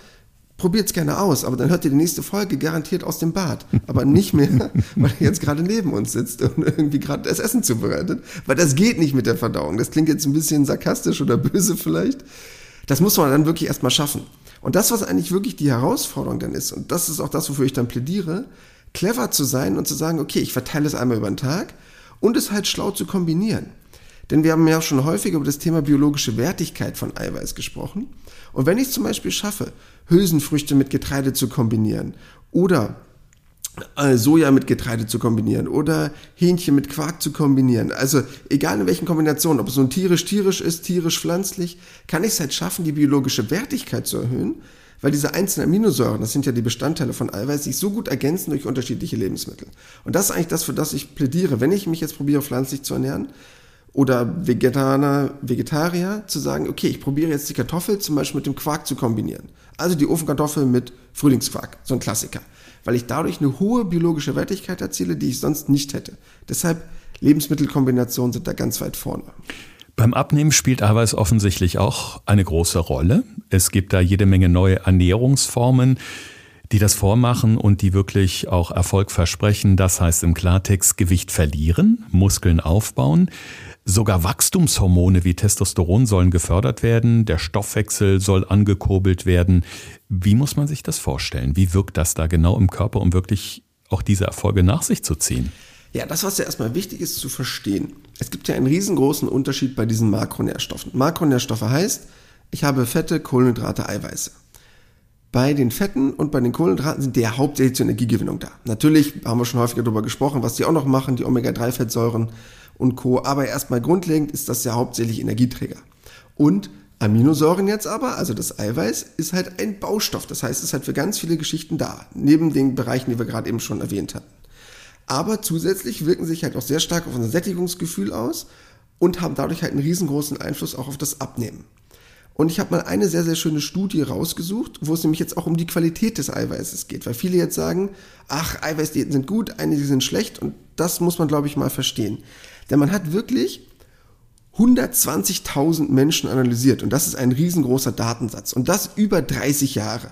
probiert 0.56 0.86
es 0.86 0.92
gerne 0.92 1.18
aus, 1.18 1.44
aber 1.44 1.56
dann 1.56 1.70
hört 1.70 1.84
ihr 1.84 1.90
die 1.90 1.96
nächste 1.96 2.22
Folge 2.22 2.56
garantiert 2.56 3.04
aus 3.04 3.18
dem 3.18 3.32
Bad. 3.32 3.66
Aber 3.86 4.04
nicht 4.04 4.32
mehr, 4.32 4.70
weil 4.96 5.12
er 5.18 5.26
jetzt 5.26 5.40
gerade 5.40 5.62
neben 5.62 5.92
uns 5.92 6.12
sitzt 6.12 6.42
und 6.42 6.58
irgendwie 6.58 7.00
gerade 7.00 7.28
das 7.28 7.38
Essen 7.38 7.62
zubereitet. 7.62 8.22
Weil 8.46 8.56
das 8.56 8.74
geht 8.74 8.98
nicht 8.98 9.14
mit 9.14 9.26
der 9.26 9.36
Verdauung. 9.36 9.76
Das 9.76 9.90
klingt 9.90 10.08
jetzt 10.08 10.26
ein 10.26 10.32
bisschen 10.32 10.64
sarkastisch 10.64 11.20
oder 11.20 11.36
böse 11.36 11.76
vielleicht. 11.76 12.24
Das 12.86 13.00
muss 13.00 13.16
man 13.16 13.30
dann 13.30 13.46
wirklich 13.46 13.68
erstmal 13.68 13.90
schaffen. 13.90 14.22
Und 14.60 14.76
das, 14.76 14.90
was 14.92 15.02
eigentlich 15.02 15.32
wirklich 15.32 15.56
die 15.56 15.70
Herausforderung 15.70 16.38
dann 16.38 16.52
ist, 16.52 16.72
und 16.72 16.92
das 16.92 17.08
ist 17.08 17.20
auch 17.20 17.28
das, 17.28 17.50
wofür 17.50 17.64
ich 17.64 17.72
dann 17.72 17.88
plädiere, 17.88 18.44
clever 18.94 19.30
zu 19.30 19.44
sein 19.44 19.76
und 19.76 19.88
zu 19.88 19.94
sagen, 19.94 20.20
okay, 20.20 20.40
ich 20.40 20.52
verteile 20.52 20.86
es 20.86 20.94
einmal 20.94 21.16
über 21.16 21.30
den 21.30 21.36
Tag 21.36 21.74
und 22.20 22.36
es 22.36 22.52
halt 22.52 22.66
schlau 22.66 22.92
zu 22.92 23.06
kombinieren. 23.06 23.66
Denn 24.32 24.44
wir 24.44 24.52
haben 24.52 24.66
ja 24.66 24.80
schon 24.80 25.04
häufig 25.04 25.34
über 25.34 25.44
das 25.44 25.58
Thema 25.58 25.82
biologische 25.82 26.38
Wertigkeit 26.38 26.96
von 26.96 27.14
Eiweiß 27.14 27.54
gesprochen. 27.54 28.08
Und 28.54 28.64
wenn 28.64 28.78
ich 28.78 28.88
es 28.88 28.92
zum 28.92 29.04
Beispiel 29.04 29.30
schaffe, 29.30 29.72
Hülsenfrüchte 30.06 30.74
mit 30.74 30.88
Getreide 30.88 31.34
zu 31.34 31.50
kombinieren 31.50 32.14
oder 32.50 32.96
äh, 33.94 34.16
Soja 34.16 34.50
mit 34.50 34.66
Getreide 34.66 35.06
zu 35.06 35.18
kombinieren 35.18 35.68
oder 35.68 36.12
Hähnchen 36.34 36.74
mit 36.74 36.88
Quark 36.88 37.20
zu 37.20 37.30
kombinieren. 37.30 37.92
Also 37.92 38.22
egal 38.48 38.80
in 38.80 38.86
welchen 38.86 39.04
Kombinationen, 39.04 39.60
ob 39.60 39.68
es 39.68 39.76
nun 39.76 39.90
tierisch-tierisch 39.90 40.62
ist, 40.62 40.84
tierisch-pflanzlich, 40.84 41.78
kann 42.06 42.24
ich 42.24 42.30
es 42.30 42.40
halt 42.40 42.54
schaffen, 42.54 42.86
die 42.86 42.92
biologische 42.92 43.50
Wertigkeit 43.50 44.06
zu 44.06 44.16
erhöhen, 44.16 44.62
weil 45.02 45.10
diese 45.10 45.34
einzelnen 45.34 45.68
Aminosäuren, 45.68 46.22
das 46.22 46.32
sind 46.32 46.46
ja 46.46 46.52
die 46.52 46.62
Bestandteile 46.62 47.12
von 47.12 47.32
Eiweiß, 47.32 47.64
sich 47.64 47.76
so 47.76 47.90
gut 47.90 48.08
ergänzen 48.08 48.48
durch 48.48 48.64
unterschiedliche 48.64 49.16
Lebensmittel. 49.16 49.68
Und 50.04 50.14
das 50.14 50.26
ist 50.26 50.30
eigentlich 50.30 50.46
das, 50.46 50.64
für 50.64 50.72
das 50.72 50.94
ich 50.94 51.14
plädiere. 51.14 51.60
Wenn 51.60 51.70
ich 51.70 51.86
mich 51.86 52.00
jetzt 52.00 52.16
probiere, 52.16 52.40
pflanzlich 52.40 52.82
zu 52.82 52.94
ernähren, 52.94 53.28
oder 53.92 54.46
Vegetarier, 54.46 55.34
Vegetarier 55.42 56.24
zu 56.26 56.38
sagen, 56.38 56.68
okay, 56.68 56.88
ich 56.88 57.00
probiere 57.00 57.30
jetzt 57.30 57.48
die 57.48 57.54
Kartoffel 57.54 57.98
zum 57.98 58.14
Beispiel 58.14 58.38
mit 58.38 58.46
dem 58.46 58.54
Quark 58.54 58.86
zu 58.86 58.96
kombinieren. 58.96 59.48
Also 59.76 59.96
die 59.96 60.06
Ofenkartoffel 60.06 60.64
mit 60.64 60.92
Frühlingsquark, 61.12 61.78
so 61.82 61.94
ein 61.94 62.00
Klassiker. 62.00 62.40
Weil 62.84 62.94
ich 62.94 63.06
dadurch 63.06 63.40
eine 63.40 63.60
hohe 63.60 63.84
biologische 63.84 64.34
Wertigkeit 64.34 64.80
erziele, 64.80 65.16
die 65.16 65.28
ich 65.28 65.40
sonst 65.40 65.68
nicht 65.68 65.92
hätte. 65.92 66.16
Deshalb 66.48 66.82
Lebensmittelkombinationen 67.20 68.32
sind 68.32 68.46
da 68.46 68.52
ganz 68.52 68.80
weit 68.80 68.96
vorne. 68.96 69.24
Beim 69.94 70.14
Abnehmen 70.14 70.52
spielt 70.52 70.82
Eiweiß 70.82 71.14
offensichtlich 71.14 71.78
auch 71.78 72.22
eine 72.24 72.42
große 72.42 72.78
Rolle. 72.78 73.24
Es 73.50 73.70
gibt 73.70 73.92
da 73.92 74.00
jede 74.00 74.26
Menge 74.26 74.48
neue 74.48 74.80
Ernährungsformen, 74.80 75.98
die 76.72 76.78
das 76.78 76.94
vormachen 76.94 77.58
und 77.58 77.82
die 77.82 77.92
wirklich 77.92 78.48
auch 78.48 78.70
Erfolg 78.70 79.10
versprechen. 79.10 79.76
Das 79.76 80.00
heißt 80.00 80.24
im 80.24 80.32
Klartext 80.32 80.96
Gewicht 80.96 81.30
verlieren, 81.30 82.06
Muskeln 82.10 82.58
aufbauen. 82.58 83.30
Sogar 83.84 84.22
Wachstumshormone 84.22 85.24
wie 85.24 85.34
Testosteron 85.34 86.06
sollen 86.06 86.30
gefördert 86.30 86.84
werden, 86.84 87.24
der 87.24 87.38
Stoffwechsel 87.38 88.20
soll 88.20 88.46
angekurbelt 88.48 89.26
werden. 89.26 89.64
Wie 90.08 90.36
muss 90.36 90.56
man 90.56 90.68
sich 90.68 90.84
das 90.84 91.00
vorstellen? 91.00 91.56
Wie 91.56 91.74
wirkt 91.74 91.96
das 91.96 92.14
da 92.14 92.28
genau 92.28 92.56
im 92.58 92.70
Körper, 92.70 93.00
um 93.00 93.12
wirklich 93.12 93.64
auch 93.88 94.02
diese 94.02 94.24
Erfolge 94.24 94.62
nach 94.62 94.82
sich 94.82 95.04
zu 95.04 95.16
ziehen? 95.16 95.52
Ja, 95.92 96.06
das, 96.06 96.22
was 96.22 96.38
ja 96.38 96.44
erstmal 96.44 96.74
wichtig 96.74 97.00
ist 97.00 97.16
zu 97.16 97.28
verstehen. 97.28 97.94
Es 98.18 98.30
gibt 98.30 98.48
ja 98.48 98.54
einen 98.54 98.66
riesengroßen 98.66 99.28
Unterschied 99.28 99.74
bei 99.74 99.84
diesen 99.84 100.10
Makronährstoffen. 100.10 100.92
Makronährstoffe 100.94 101.62
heißt, 101.62 102.06
ich 102.50 102.64
habe 102.64 102.86
Fette, 102.86 103.18
Kohlenhydrate, 103.20 103.88
Eiweiße. 103.88 104.30
Bei 105.32 105.54
den 105.54 105.70
Fetten 105.70 106.12
und 106.12 106.30
bei 106.30 106.40
den 106.40 106.52
Kohlenhydraten 106.52 107.02
sind 107.02 107.16
die 107.16 107.20
ja 107.20 107.36
hauptsächlich 107.36 107.76
zur 107.76 107.86
Energiegewinnung 107.86 108.38
da. 108.38 108.48
Natürlich 108.64 109.14
haben 109.24 109.38
wir 109.38 109.44
schon 109.44 109.60
häufiger 109.60 109.82
darüber 109.82 110.02
gesprochen, 110.02 110.42
was 110.42 110.54
die 110.54 110.64
auch 110.64 110.72
noch 110.72 110.84
machen, 110.84 111.16
die 111.16 111.24
Omega-3-Fettsäuren 111.24 112.28
und 112.78 112.96
Co. 112.96 113.24
Aber 113.24 113.46
erstmal 113.46 113.80
grundlegend 113.80 114.32
ist 114.32 114.48
das 114.48 114.64
ja 114.64 114.74
hauptsächlich 114.74 115.20
Energieträger. 115.20 115.76
Und 116.36 116.70
Aminosäuren 116.98 117.66
jetzt 117.66 117.86
aber, 117.86 118.16
also 118.16 118.32
das 118.32 118.58
Eiweiß, 118.58 119.06
ist 119.16 119.32
halt 119.32 119.60
ein 119.60 119.80
Baustoff. 119.80 120.26
Das 120.26 120.42
heißt, 120.42 120.60
es 120.60 120.66
ist 120.66 120.72
halt 120.72 120.84
für 120.84 120.92
ganz 120.92 121.18
viele 121.18 121.36
Geschichten 121.36 121.76
da. 121.76 122.06
Neben 122.14 122.52
den 122.52 122.74
Bereichen, 122.76 123.10
die 123.10 123.18
wir 123.18 123.26
gerade 123.26 123.48
eben 123.48 123.60
schon 123.60 123.80
erwähnt 123.80 124.14
hatten. 124.14 124.30
Aber 125.06 125.42
zusätzlich 125.42 126.06
wirken 126.06 126.26
sich 126.26 126.44
halt 126.44 126.56
auch 126.56 126.62
sehr 126.62 126.80
stark 126.80 127.06
auf 127.06 127.14
unser 127.14 127.28
Sättigungsgefühl 127.28 128.12
aus 128.12 128.46
und 129.00 129.20
haben 129.20 129.34
dadurch 129.34 129.62
halt 129.62 129.72
einen 129.72 129.82
riesengroßen 129.82 130.40
Einfluss 130.40 130.76
auch 130.76 130.86
auf 130.86 130.96
das 130.96 131.20
Abnehmen. 131.20 131.64
Und 132.34 132.50
ich 132.50 132.60
habe 132.60 132.70
mal 132.76 132.82
eine 132.82 133.08
sehr, 133.08 133.24
sehr 133.24 133.34
schöne 133.34 133.60
Studie 133.60 134.02
rausgesucht, 134.02 134.78
wo 134.80 134.94
es 134.94 135.02
nämlich 135.02 135.20
jetzt 135.20 135.36
auch 135.36 135.46
um 135.46 135.56
die 135.56 135.66
Qualität 135.66 136.18
des 136.18 136.32
Eiweißes 136.32 136.88
geht. 136.88 137.04
Weil 137.04 137.14
viele 137.14 137.36
jetzt 137.36 137.54
sagen, 137.54 137.90
ach, 138.28 138.62
Eiweißdiäten 138.62 139.12
sind 139.12 139.26
gut, 139.26 139.58
einige 139.58 139.84
sind 139.84 140.02
schlecht. 140.02 140.40
Und 140.40 140.54
das 140.76 141.00
muss 141.00 141.18
man, 141.18 141.28
glaube 141.28 141.46
ich, 141.46 141.56
mal 141.56 141.68
verstehen. 141.68 142.18
Denn 142.72 142.78
man 142.78 142.90
hat 142.90 143.12
wirklich 143.12 143.68
120.000 144.56 145.90
Menschen 145.90 146.30
analysiert. 146.30 146.82
Und 146.82 146.90
das 146.90 147.06
ist 147.06 147.16
ein 147.16 147.30
riesengroßer 147.30 147.92
Datensatz. 147.92 148.54
Und 148.54 148.68
das 148.70 148.92
über 148.96 149.20
30 149.20 149.74
Jahre. 149.74 150.10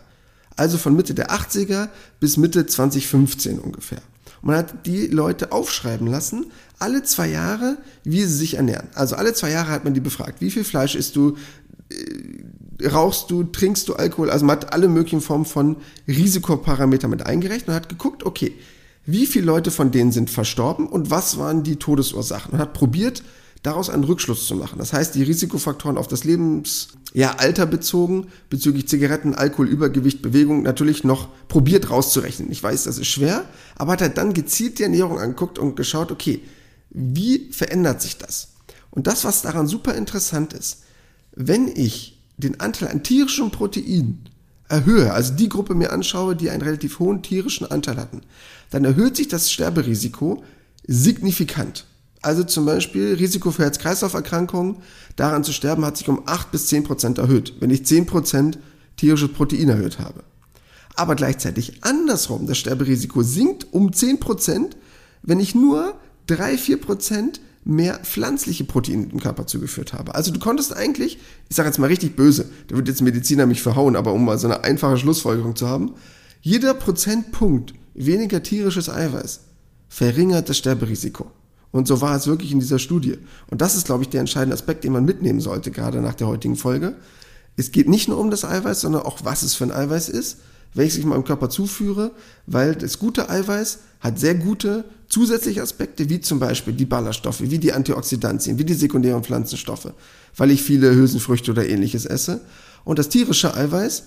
Also 0.57 0.77
von 0.77 0.94
Mitte 0.94 1.14
der 1.14 1.31
80er 1.31 1.88
bis 2.20 2.37
Mitte 2.37 2.66
2015 2.66 3.59
ungefähr. 3.59 4.03
Man 4.42 4.57
hat 4.57 4.87
die 4.87 5.07
Leute 5.07 5.53
aufschreiben 5.53 6.07
lassen, 6.07 6.46
alle 6.79 7.03
zwei 7.03 7.29
Jahre, 7.29 7.79
wie 8.05 8.20
sie 8.25 8.37
sich 8.37 8.55
ernähren. 8.55 8.88
Also 8.94 9.16
alle 9.16 9.33
zwei 9.33 9.51
Jahre 9.51 9.70
hat 9.70 9.85
man 9.85 9.94
die 9.94 10.01
befragt. 10.01 10.42
Wie 10.42 10.51
viel 10.51 10.64
Fleisch 10.64 10.94
isst 10.94 11.16
du? 11.16 11.37
Äh, 11.88 12.87
rauchst 12.88 13.31
du? 13.31 13.44
Trinkst 13.44 13.88
du 13.88 13.94
Alkohol? 13.94 14.31
Also 14.31 14.44
man 14.44 14.57
hat 14.57 14.75
alle 14.75 14.88
möglichen 14.88 15.23
Formen 15.23 15.46
von 15.46 15.77
Risikoparametern 16.07 17.11
mit 17.11 17.25
eingerechnet 17.25 17.68
und 17.68 17.75
hat 17.75 17.88
geguckt, 17.88 18.25
okay, 18.25 18.55
wie 19.11 19.27
viele 19.27 19.46
Leute 19.46 19.70
von 19.70 19.90
denen 19.90 20.12
sind 20.12 20.31
verstorben 20.31 20.87
und 20.87 21.11
was 21.11 21.38
waren 21.38 21.62
die 21.62 21.77
Todesursachen? 21.77 22.53
Und 22.53 22.59
hat 22.59 22.73
probiert, 22.73 23.23
daraus 23.62 23.90
einen 23.90 24.05
Rückschluss 24.05 24.46
zu 24.46 24.55
machen. 24.55 24.79
Das 24.79 24.92
heißt, 24.92 25.14
die 25.14 25.23
Risikofaktoren 25.23 25.99
auf 25.99 26.09
das 26.09 26.25
Lebensalter 26.25 27.62
ja, 27.62 27.64
bezogen, 27.66 28.29
bezüglich 28.49 28.88
Zigaretten, 28.88 29.35
Alkohol, 29.35 29.68
Übergewicht, 29.68 30.23
Bewegung, 30.23 30.62
natürlich 30.62 31.05
noch 31.05 31.29
probiert 31.49 31.90
rauszurechnen. 31.90 32.51
Ich 32.51 32.62
weiß, 32.62 32.85
das 32.85 32.99
ist 32.99 33.09
schwer, 33.09 33.44
aber 33.77 33.92
hat 33.92 34.01
er 34.01 34.09
dann 34.09 34.33
gezielt 34.33 34.79
die 34.79 34.85
Ernährung 34.85 35.18
angeguckt 35.18 35.59
und 35.59 35.77
geschaut, 35.77 36.11
okay, 36.11 36.40
wie 36.90 37.51
verändert 37.53 38.01
sich 38.01 38.16
das? 38.16 38.49
Und 38.90 39.07
das, 39.07 39.25
was 39.25 39.42
daran 39.42 39.66
super 39.66 39.94
interessant 39.94 40.53
ist, 40.53 40.83
wenn 41.33 41.68
ich 41.68 42.18
den 42.38 42.61
Anteil 42.61 42.88
an 42.88 43.03
tierischen 43.03 43.51
Proteinen 43.51 44.30
erhöhe, 44.71 45.13
also 45.13 45.35
die 45.35 45.49
Gruppe 45.49 45.75
mir 45.75 45.93
anschaue, 45.93 46.37
die 46.37 46.51
einen 46.51 46.63
relativ 46.63 46.99
hohen 46.99 47.23
tierischen 47.23 47.71
Anteil 47.71 47.97
hatten, 47.97 48.23
dann 48.71 48.85
erhöht 48.85 49.17
sich 49.17 49.29
das 49.29 49.51
Sterberisiko 49.51 50.43
signifikant. 50.87 51.87
Also 52.23 52.45
zum 52.45 52.67
Beispiel 52.67 53.15
Risiko 53.15 53.51
für 53.51 53.63
Herz-Kreislauf-Erkrankungen, 53.63 54.77
daran 55.17 55.43
zu 55.43 55.53
sterben, 55.53 55.85
hat 55.85 55.97
sich 55.97 56.09
um 56.09 56.23
8 56.27 56.53
bis 56.53 56.67
10 56.67 56.85
Prozent 56.85 57.19
erhöht, 57.19 57.55
wenn 57.61 57.71
ich 57.71 57.87
10 57.87 58.07
Prozent 58.07 58.59
tierisches 58.97 59.33
Protein 59.33 59.71
erhöht 59.71 59.99
habe. 59.99 60.23
Aber 60.97 61.15
gleichzeitig 61.15 61.83
andersrum, 61.83 62.47
das 62.47 62.59
Sterberisiko 62.59 63.23
sinkt 63.23 63.73
um 63.73 63.93
10 63.93 64.21
Prozent, 64.21 64.77
wenn 65.23 65.41
ich 65.41 65.55
nur 65.55 65.95
3, 66.27 66.59
4 66.59 66.81
Prozent 66.81 67.41
mehr 67.64 67.99
pflanzliche 68.03 68.64
Proteine 68.64 69.09
im 69.11 69.20
Körper 69.20 69.46
zugeführt 69.46 69.92
habe. 69.92 70.14
Also 70.14 70.33
du 70.33 70.40
konntest 70.40 70.75
eigentlich, 70.75 71.18
ich 71.49 71.57
sage 71.57 71.68
jetzt 71.68 71.79
mal 71.79 71.88
richtig 71.88 72.16
böse, 72.16 72.49
da 72.68 72.77
wird 72.77 72.88
jetzt 72.88 73.03
Mediziner 73.03 73.46
mich 73.46 73.62
verhauen, 73.62 73.96
aber 73.96 74.12
um 74.12 74.25
mal 74.25 74.38
so 74.38 74.46
eine 74.46 74.64
einfache 74.64 74.96
Schlussfolgerung 74.96 75.57
zu 75.57 75.68
haben, 75.68 75.94
jeder 76.40 76.73
Prozentpunkt 76.75 77.75
weniger 77.94 78.42
tierisches 78.42 78.88
Eiweiß 78.88 79.40
verringert 79.88 80.49
das 80.49 80.57
Sterberisiko. 80.59 81.31
Und 81.73 81.87
so 81.87 82.01
war 82.01 82.16
es 82.16 82.27
wirklich 82.27 82.53
in 82.53 82.61
dieser 82.61 82.79
Studie. 82.79 83.18
Und 83.49 83.61
das 83.61 83.77
ist, 83.77 83.87
glaube 83.87 84.03
ich, 84.03 84.09
der 84.09 84.20
entscheidende 84.20 84.55
Aspekt, 84.55 84.85
den 84.85 84.92
man 84.92 85.05
mitnehmen 85.05 85.40
sollte, 85.40 85.70
gerade 85.70 86.01
nach 86.01 86.14
der 86.14 86.27
heutigen 86.27 86.57
Folge. 86.57 86.96
Es 87.57 87.73
geht 87.73 87.88
nicht 87.88 88.09
nur 88.09 88.18
um 88.18 88.31
das 88.31 88.44
Eiweiß, 88.44 88.81
sondern 88.81 89.03
auch, 89.03 89.18
was 89.25 89.42
es 89.42 89.55
für 89.55 89.64
ein 89.64 89.73
Eiweiß 89.73 90.09
ist, 90.09 90.38
welches 90.75 90.99
ich 90.99 91.05
meinem 91.05 91.25
Körper 91.25 91.51
zuführe, 91.51 92.13
weil 92.47 92.75
das 92.75 92.99
gute 92.99 93.29
Eiweiß 93.29 93.79
hat 94.01 94.19
sehr 94.19 94.35
gute 94.35 94.85
zusätzliche 95.09 95.63
Aspekte, 95.63 96.09
wie 96.09 96.21
zum 96.21 96.39
Beispiel 96.39 96.73
die 96.73 96.87
Ballaststoffe, 96.87 97.43
wie 97.43 97.59
die 97.59 97.73
Antioxidantien, 97.73 98.59
wie 98.59 98.65
die 98.65 98.75
sekundären 98.75 99.25
Pflanzenstoffe, 99.25 99.93
weil 100.37 100.51
ich 100.51 100.63
viele 100.63 100.95
Hülsenfrüchte 100.95 101.51
oder 101.51 101.69
ähnliches 101.69 102.07
esse. 102.07 102.41
Und 102.85 102.99
das 102.99 103.09
tierische 103.09 103.55
Eiweiß 103.55 104.05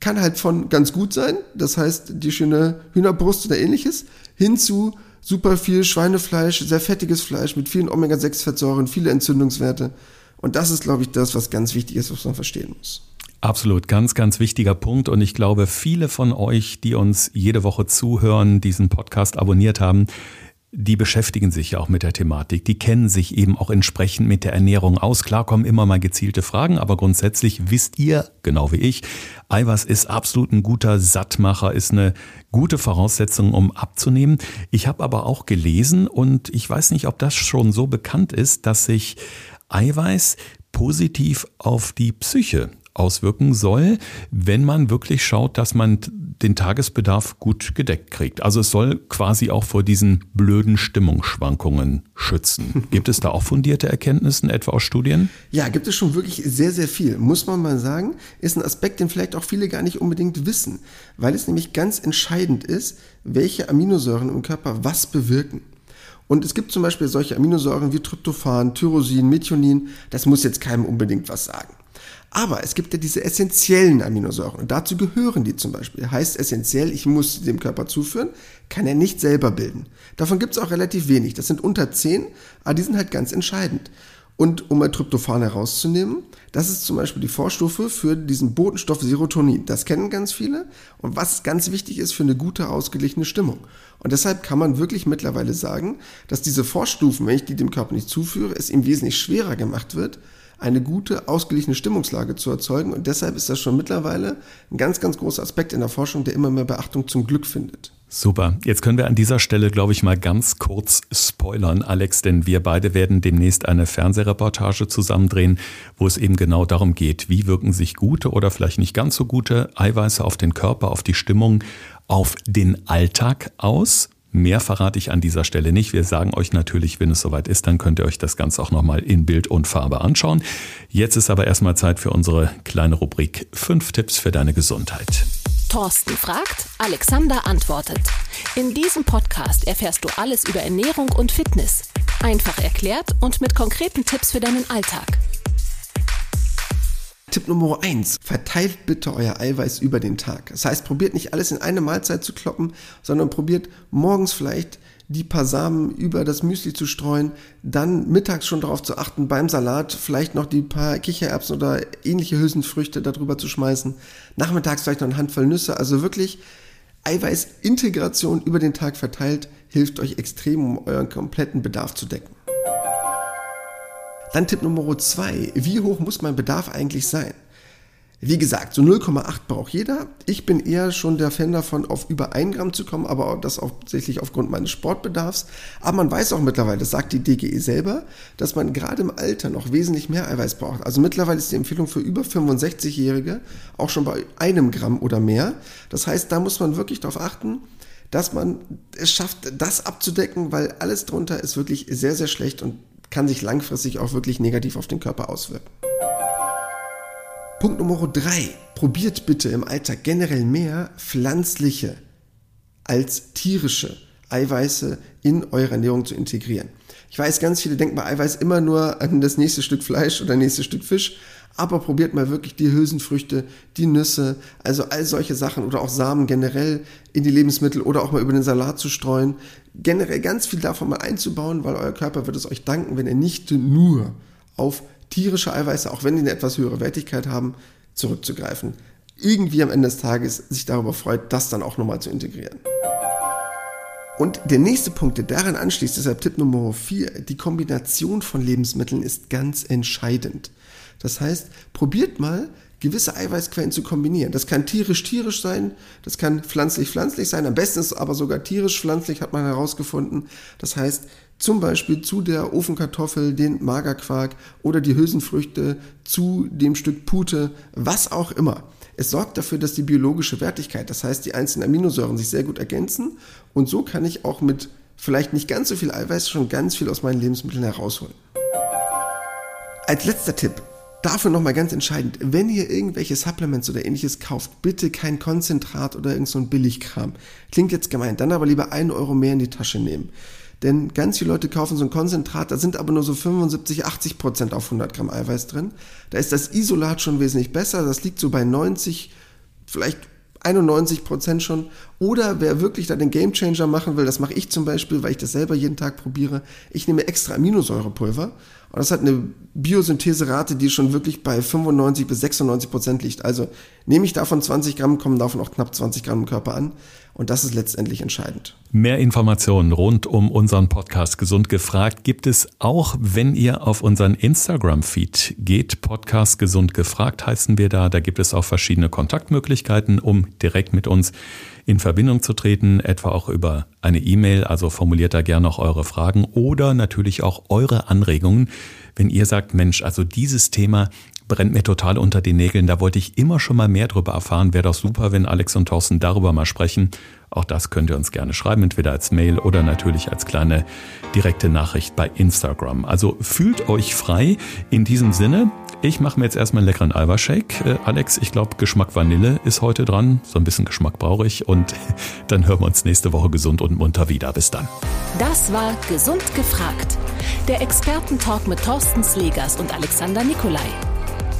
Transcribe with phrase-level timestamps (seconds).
[0.00, 4.94] kann halt von ganz gut sein, das heißt die schöne Hühnerbrust oder ähnliches, hin zu
[5.20, 9.90] super viel Schweinefleisch, sehr fettiges Fleisch mit vielen Omega-6-Fettsäuren, viele Entzündungswerte.
[10.36, 13.02] Und das ist, glaube ich, das, was ganz wichtig ist, was man verstehen muss.
[13.40, 15.08] Absolut, ganz, ganz wichtiger Punkt.
[15.08, 20.06] Und ich glaube, viele von euch, die uns jede Woche zuhören, diesen Podcast abonniert haben,
[20.78, 22.64] die beschäftigen sich ja auch mit der Thematik.
[22.64, 25.22] Die kennen sich eben auch entsprechend mit der Ernährung aus.
[25.22, 29.02] Klar kommen immer mal gezielte Fragen, aber grundsätzlich wisst ihr, genau wie ich,
[29.48, 32.12] Eiweiß ist absolut ein guter Sattmacher, ist eine
[32.52, 34.38] gute Voraussetzung, um abzunehmen.
[34.70, 38.66] Ich habe aber auch gelesen und ich weiß nicht, ob das schon so bekannt ist,
[38.66, 39.16] dass sich
[39.68, 40.36] Eiweiß
[40.72, 43.98] positiv auf die Psyche auswirken soll,
[44.30, 45.98] wenn man wirklich schaut, dass man
[46.42, 48.42] den Tagesbedarf gut gedeckt kriegt.
[48.42, 52.84] Also es soll quasi auch vor diesen blöden Stimmungsschwankungen schützen.
[52.90, 55.30] Gibt es da auch fundierte Erkenntnisse, etwa aus Studien?
[55.50, 57.16] Ja, gibt es schon wirklich sehr, sehr viel.
[57.18, 60.80] Muss man mal sagen, ist ein Aspekt, den vielleicht auch viele gar nicht unbedingt wissen,
[61.16, 65.62] weil es nämlich ganz entscheidend ist, welche Aminosäuren im Körper was bewirken.
[66.28, 69.88] Und es gibt zum Beispiel solche Aminosäuren wie Tryptophan, Tyrosin, Methionin.
[70.10, 71.74] Das muss jetzt keinem unbedingt was sagen.
[72.30, 76.10] Aber es gibt ja diese essentiellen Aminosäuren und dazu gehören die zum Beispiel.
[76.10, 78.30] Heißt essentiell, ich muss sie dem Körper zuführen,
[78.68, 79.86] kann er nicht selber bilden.
[80.16, 81.34] Davon gibt es auch relativ wenig.
[81.34, 82.26] Das sind unter 10,
[82.64, 83.90] aber die sind halt ganz entscheidend.
[84.36, 86.18] Und um mal Tryptophan herauszunehmen,
[86.52, 89.64] das ist zum Beispiel die Vorstufe für diesen Botenstoff Serotonin.
[89.64, 90.66] Das kennen ganz viele.
[90.98, 93.60] Und was ganz wichtig ist für eine gute, ausgeglichene Stimmung.
[93.98, 97.94] Und deshalb kann man wirklich mittlerweile sagen, dass diese Vorstufen, wenn ich die dem Körper
[97.94, 100.18] nicht zuführe, es ihm wesentlich schwerer gemacht wird,
[100.58, 102.92] eine gute, ausgeglichene Stimmungslage zu erzeugen.
[102.92, 104.36] Und deshalb ist das schon mittlerweile
[104.70, 107.92] ein ganz, ganz großer Aspekt in der Forschung, der immer mehr Beachtung zum Glück findet.
[108.08, 108.56] Super.
[108.64, 112.62] Jetzt können wir an dieser Stelle, glaube ich, mal ganz kurz spoilern, Alex, denn wir
[112.62, 115.58] beide werden demnächst eine Fernsehreportage zusammendrehen,
[115.96, 119.24] wo es eben genau darum geht, wie wirken sich gute oder vielleicht nicht ganz so
[119.24, 121.64] gute Eiweiße auf den Körper, auf die Stimmung,
[122.06, 124.08] auf den Alltag aus.
[124.32, 125.92] Mehr verrate ich an dieser Stelle nicht.
[125.92, 128.70] Wir sagen euch natürlich, wenn es soweit ist, dann könnt ihr euch das Ganze auch
[128.70, 130.42] nochmal in Bild und Farbe anschauen.
[130.88, 135.24] Jetzt ist aber erstmal Zeit für unsere kleine Rubrik 5 Tipps für deine Gesundheit.
[135.68, 138.00] Thorsten fragt, Alexander antwortet.
[138.54, 141.82] In diesem Podcast erfährst du alles über Ernährung und Fitness.
[142.22, 145.06] Einfach erklärt und mit konkreten Tipps für deinen Alltag.
[147.36, 150.48] Tipp Nummer eins: Verteilt bitte euer Eiweiß über den Tag.
[150.52, 152.72] Das heißt, probiert nicht alles in eine Mahlzeit zu kloppen,
[153.02, 158.62] sondern probiert morgens vielleicht die paar Samen über das Müsli zu streuen, dann mittags schon
[158.62, 163.48] darauf zu achten, beim Salat vielleicht noch die paar Kichererbsen oder ähnliche Hülsenfrüchte darüber zu
[163.48, 163.96] schmeißen,
[164.36, 166.38] nachmittags vielleicht noch eine Handvoll Nüsse, also wirklich
[167.04, 172.35] Eiweißintegration über den Tag verteilt, hilft euch extrem, um euren kompletten Bedarf zu decken.
[174.36, 177.32] Dann Tipp Nummer zwei: Wie hoch muss mein Bedarf eigentlich sein?
[178.20, 180.08] Wie gesagt, so 0,8 braucht jeder.
[180.26, 183.56] Ich bin eher schon der Fan davon, auf über 1 Gramm zu kommen, aber das
[183.56, 185.46] hauptsächlich aufgrund meines Sportbedarfs.
[185.80, 188.04] Aber man weiß auch mittlerweile, das sagt die DGE selber,
[188.36, 190.84] dass man gerade im Alter noch wesentlich mehr Eiweiß braucht.
[190.84, 193.40] Also mittlerweile ist die Empfehlung für über 65-Jährige
[193.78, 195.54] auch schon bei einem Gramm oder mehr.
[195.88, 197.62] Das heißt, da muss man wirklich darauf achten,
[198.10, 198.58] dass man
[198.98, 202.78] es schafft, das abzudecken, weil alles drunter ist wirklich sehr, sehr schlecht und
[203.10, 205.70] kann sich langfristig auch wirklich negativ auf den Körper auswirken.
[207.60, 208.50] Punkt Nummer drei.
[208.74, 211.96] Probiert bitte im Alltag generell mehr pflanzliche
[212.84, 213.96] als tierische
[214.28, 216.68] Eiweiße in eure Ernährung zu integrieren.
[217.10, 220.36] Ich weiß, ganz viele denken bei Eiweiß immer nur an das nächste Stück Fleisch oder
[220.36, 221.16] nächste Stück Fisch,
[221.56, 223.44] aber probiert mal wirklich die Hülsenfrüchte,
[223.76, 228.12] die Nüsse, also all solche Sachen oder auch Samen generell in die Lebensmittel oder auch
[228.12, 229.36] mal über den Salat zu streuen.
[229.74, 233.14] Generell ganz viel davon mal einzubauen, weil euer Körper wird es euch danken, wenn ihr
[233.14, 234.12] nicht nur
[234.56, 237.54] auf tierische Eiweiße, auch wenn die eine etwas höhere Wertigkeit haben,
[237.94, 238.74] zurückzugreifen.
[239.18, 242.58] Irgendwie am Ende des Tages sich darüber freut, das dann auch nochmal zu integrieren.
[244.18, 249.02] Und der nächste Punkt, der daran anschließt, deshalb Tipp Nummer 4, die Kombination von Lebensmitteln
[249.02, 250.50] ist ganz entscheidend.
[251.00, 252.48] Das heißt, probiert mal
[252.80, 254.32] gewisse Eiweißquellen zu kombinieren.
[254.32, 259.20] Das kann tierisch-tierisch sein, das kann pflanzlich-pflanzlich sein, am besten ist es aber sogar tierisch-pflanzlich,
[259.20, 260.28] hat man herausgefunden.
[260.58, 261.04] Das heißt,
[261.38, 268.12] zum Beispiel zu der Ofenkartoffel, den Magerquark oder die Hülsenfrüchte, zu dem Stück Pute, was
[268.12, 268.62] auch immer.
[268.96, 272.58] Es sorgt dafür, dass die biologische Wertigkeit, das heißt die einzelnen Aminosäuren sich sehr gut
[272.58, 273.18] ergänzen
[273.52, 276.88] und so kann ich auch mit vielleicht nicht ganz so viel Eiweiß schon ganz viel
[276.88, 278.14] aus meinen Lebensmitteln herausholen.
[279.86, 280.62] Als letzter Tipp,
[281.06, 286.12] Dafür nochmal ganz entscheidend, wenn ihr irgendwelche Supplements oder ähnliches kauft, bitte kein Konzentrat oder
[286.12, 287.12] irgend so ein Billigkram.
[287.52, 290.08] Klingt jetzt gemeint, dann aber lieber einen Euro mehr in die Tasche nehmen.
[290.62, 294.18] Denn ganz viele Leute kaufen so ein Konzentrat, da sind aber nur so 75, 80
[294.18, 295.72] Prozent auf 100 Gramm Eiweiß drin.
[296.10, 299.12] Da ist das Isolat schon wesentlich besser, das liegt so bei 90,
[299.66, 299.98] vielleicht
[300.46, 301.66] 91 Prozent schon.
[301.98, 305.16] Oder wer wirklich da den Gamechanger machen will, das mache ich zum Beispiel, weil ich
[305.16, 306.42] das selber jeden Tag probiere.
[306.70, 312.20] Ich nehme extra Aminosäurepulver und das hat eine Biosyntheserate, die schon wirklich bei 95 bis
[312.20, 313.24] 96 Prozent liegt.
[313.24, 313.48] Also
[313.86, 316.72] nehme ich davon 20 Gramm, kommen davon auch knapp 20 Gramm im Körper an.
[317.16, 318.54] Und das ist letztendlich entscheidend.
[318.72, 324.12] Mehr Informationen rund um unseren Podcast Gesund gefragt gibt es auch, wenn ihr auf unseren
[324.12, 325.80] Instagram-Feed geht.
[325.80, 327.88] Podcast Gesund gefragt heißen wir da.
[327.88, 331.12] Da gibt es auch verschiedene Kontaktmöglichkeiten, um direkt mit uns
[331.64, 334.44] in Verbindung zu treten, etwa auch über eine E-Mail.
[334.44, 338.50] Also formuliert da gerne noch eure Fragen oder natürlich auch eure Anregungen.
[338.94, 340.90] Wenn ihr sagt, Mensch, also dieses Thema
[341.28, 342.66] brennt mir total unter den Nägeln.
[342.66, 344.54] Da wollte ich immer schon mal mehr darüber erfahren.
[344.54, 346.90] Wäre doch super, wenn Alex und Thorsten darüber mal sprechen.
[347.30, 350.64] Auch das könnt ihr uns gerne schreiben, entweder als Mail oder natürlich als kleine
[351.14, 352.84] direkte Nachricht bei Instagram.
[352.84, 354.36] Also fühlt euch frei.
[354.70, 355.50] In diesem Sinne,
[355.82, 357.66] ich mache mir jetzt erstmal einen leckeren Alba-Shake.
[357.66, 360.20] Äh, Alex, ich glaube, Geschmack Vanille ist heute dran.
[360.22, 361.48] So ein bisschen Geschmack brauche ich.
[361.48, 361.74] Und
[362.28, 364.32] dann hören wir uns nächste Woche gesund und munter wieder.
[364.32, 364.68] Bis dann.
[365.18, 366.96] Das war Gesund gefragt.
[367.48, 370.68] Der Expertentalk mit Thorsten Slegers und Alexander Nikolai.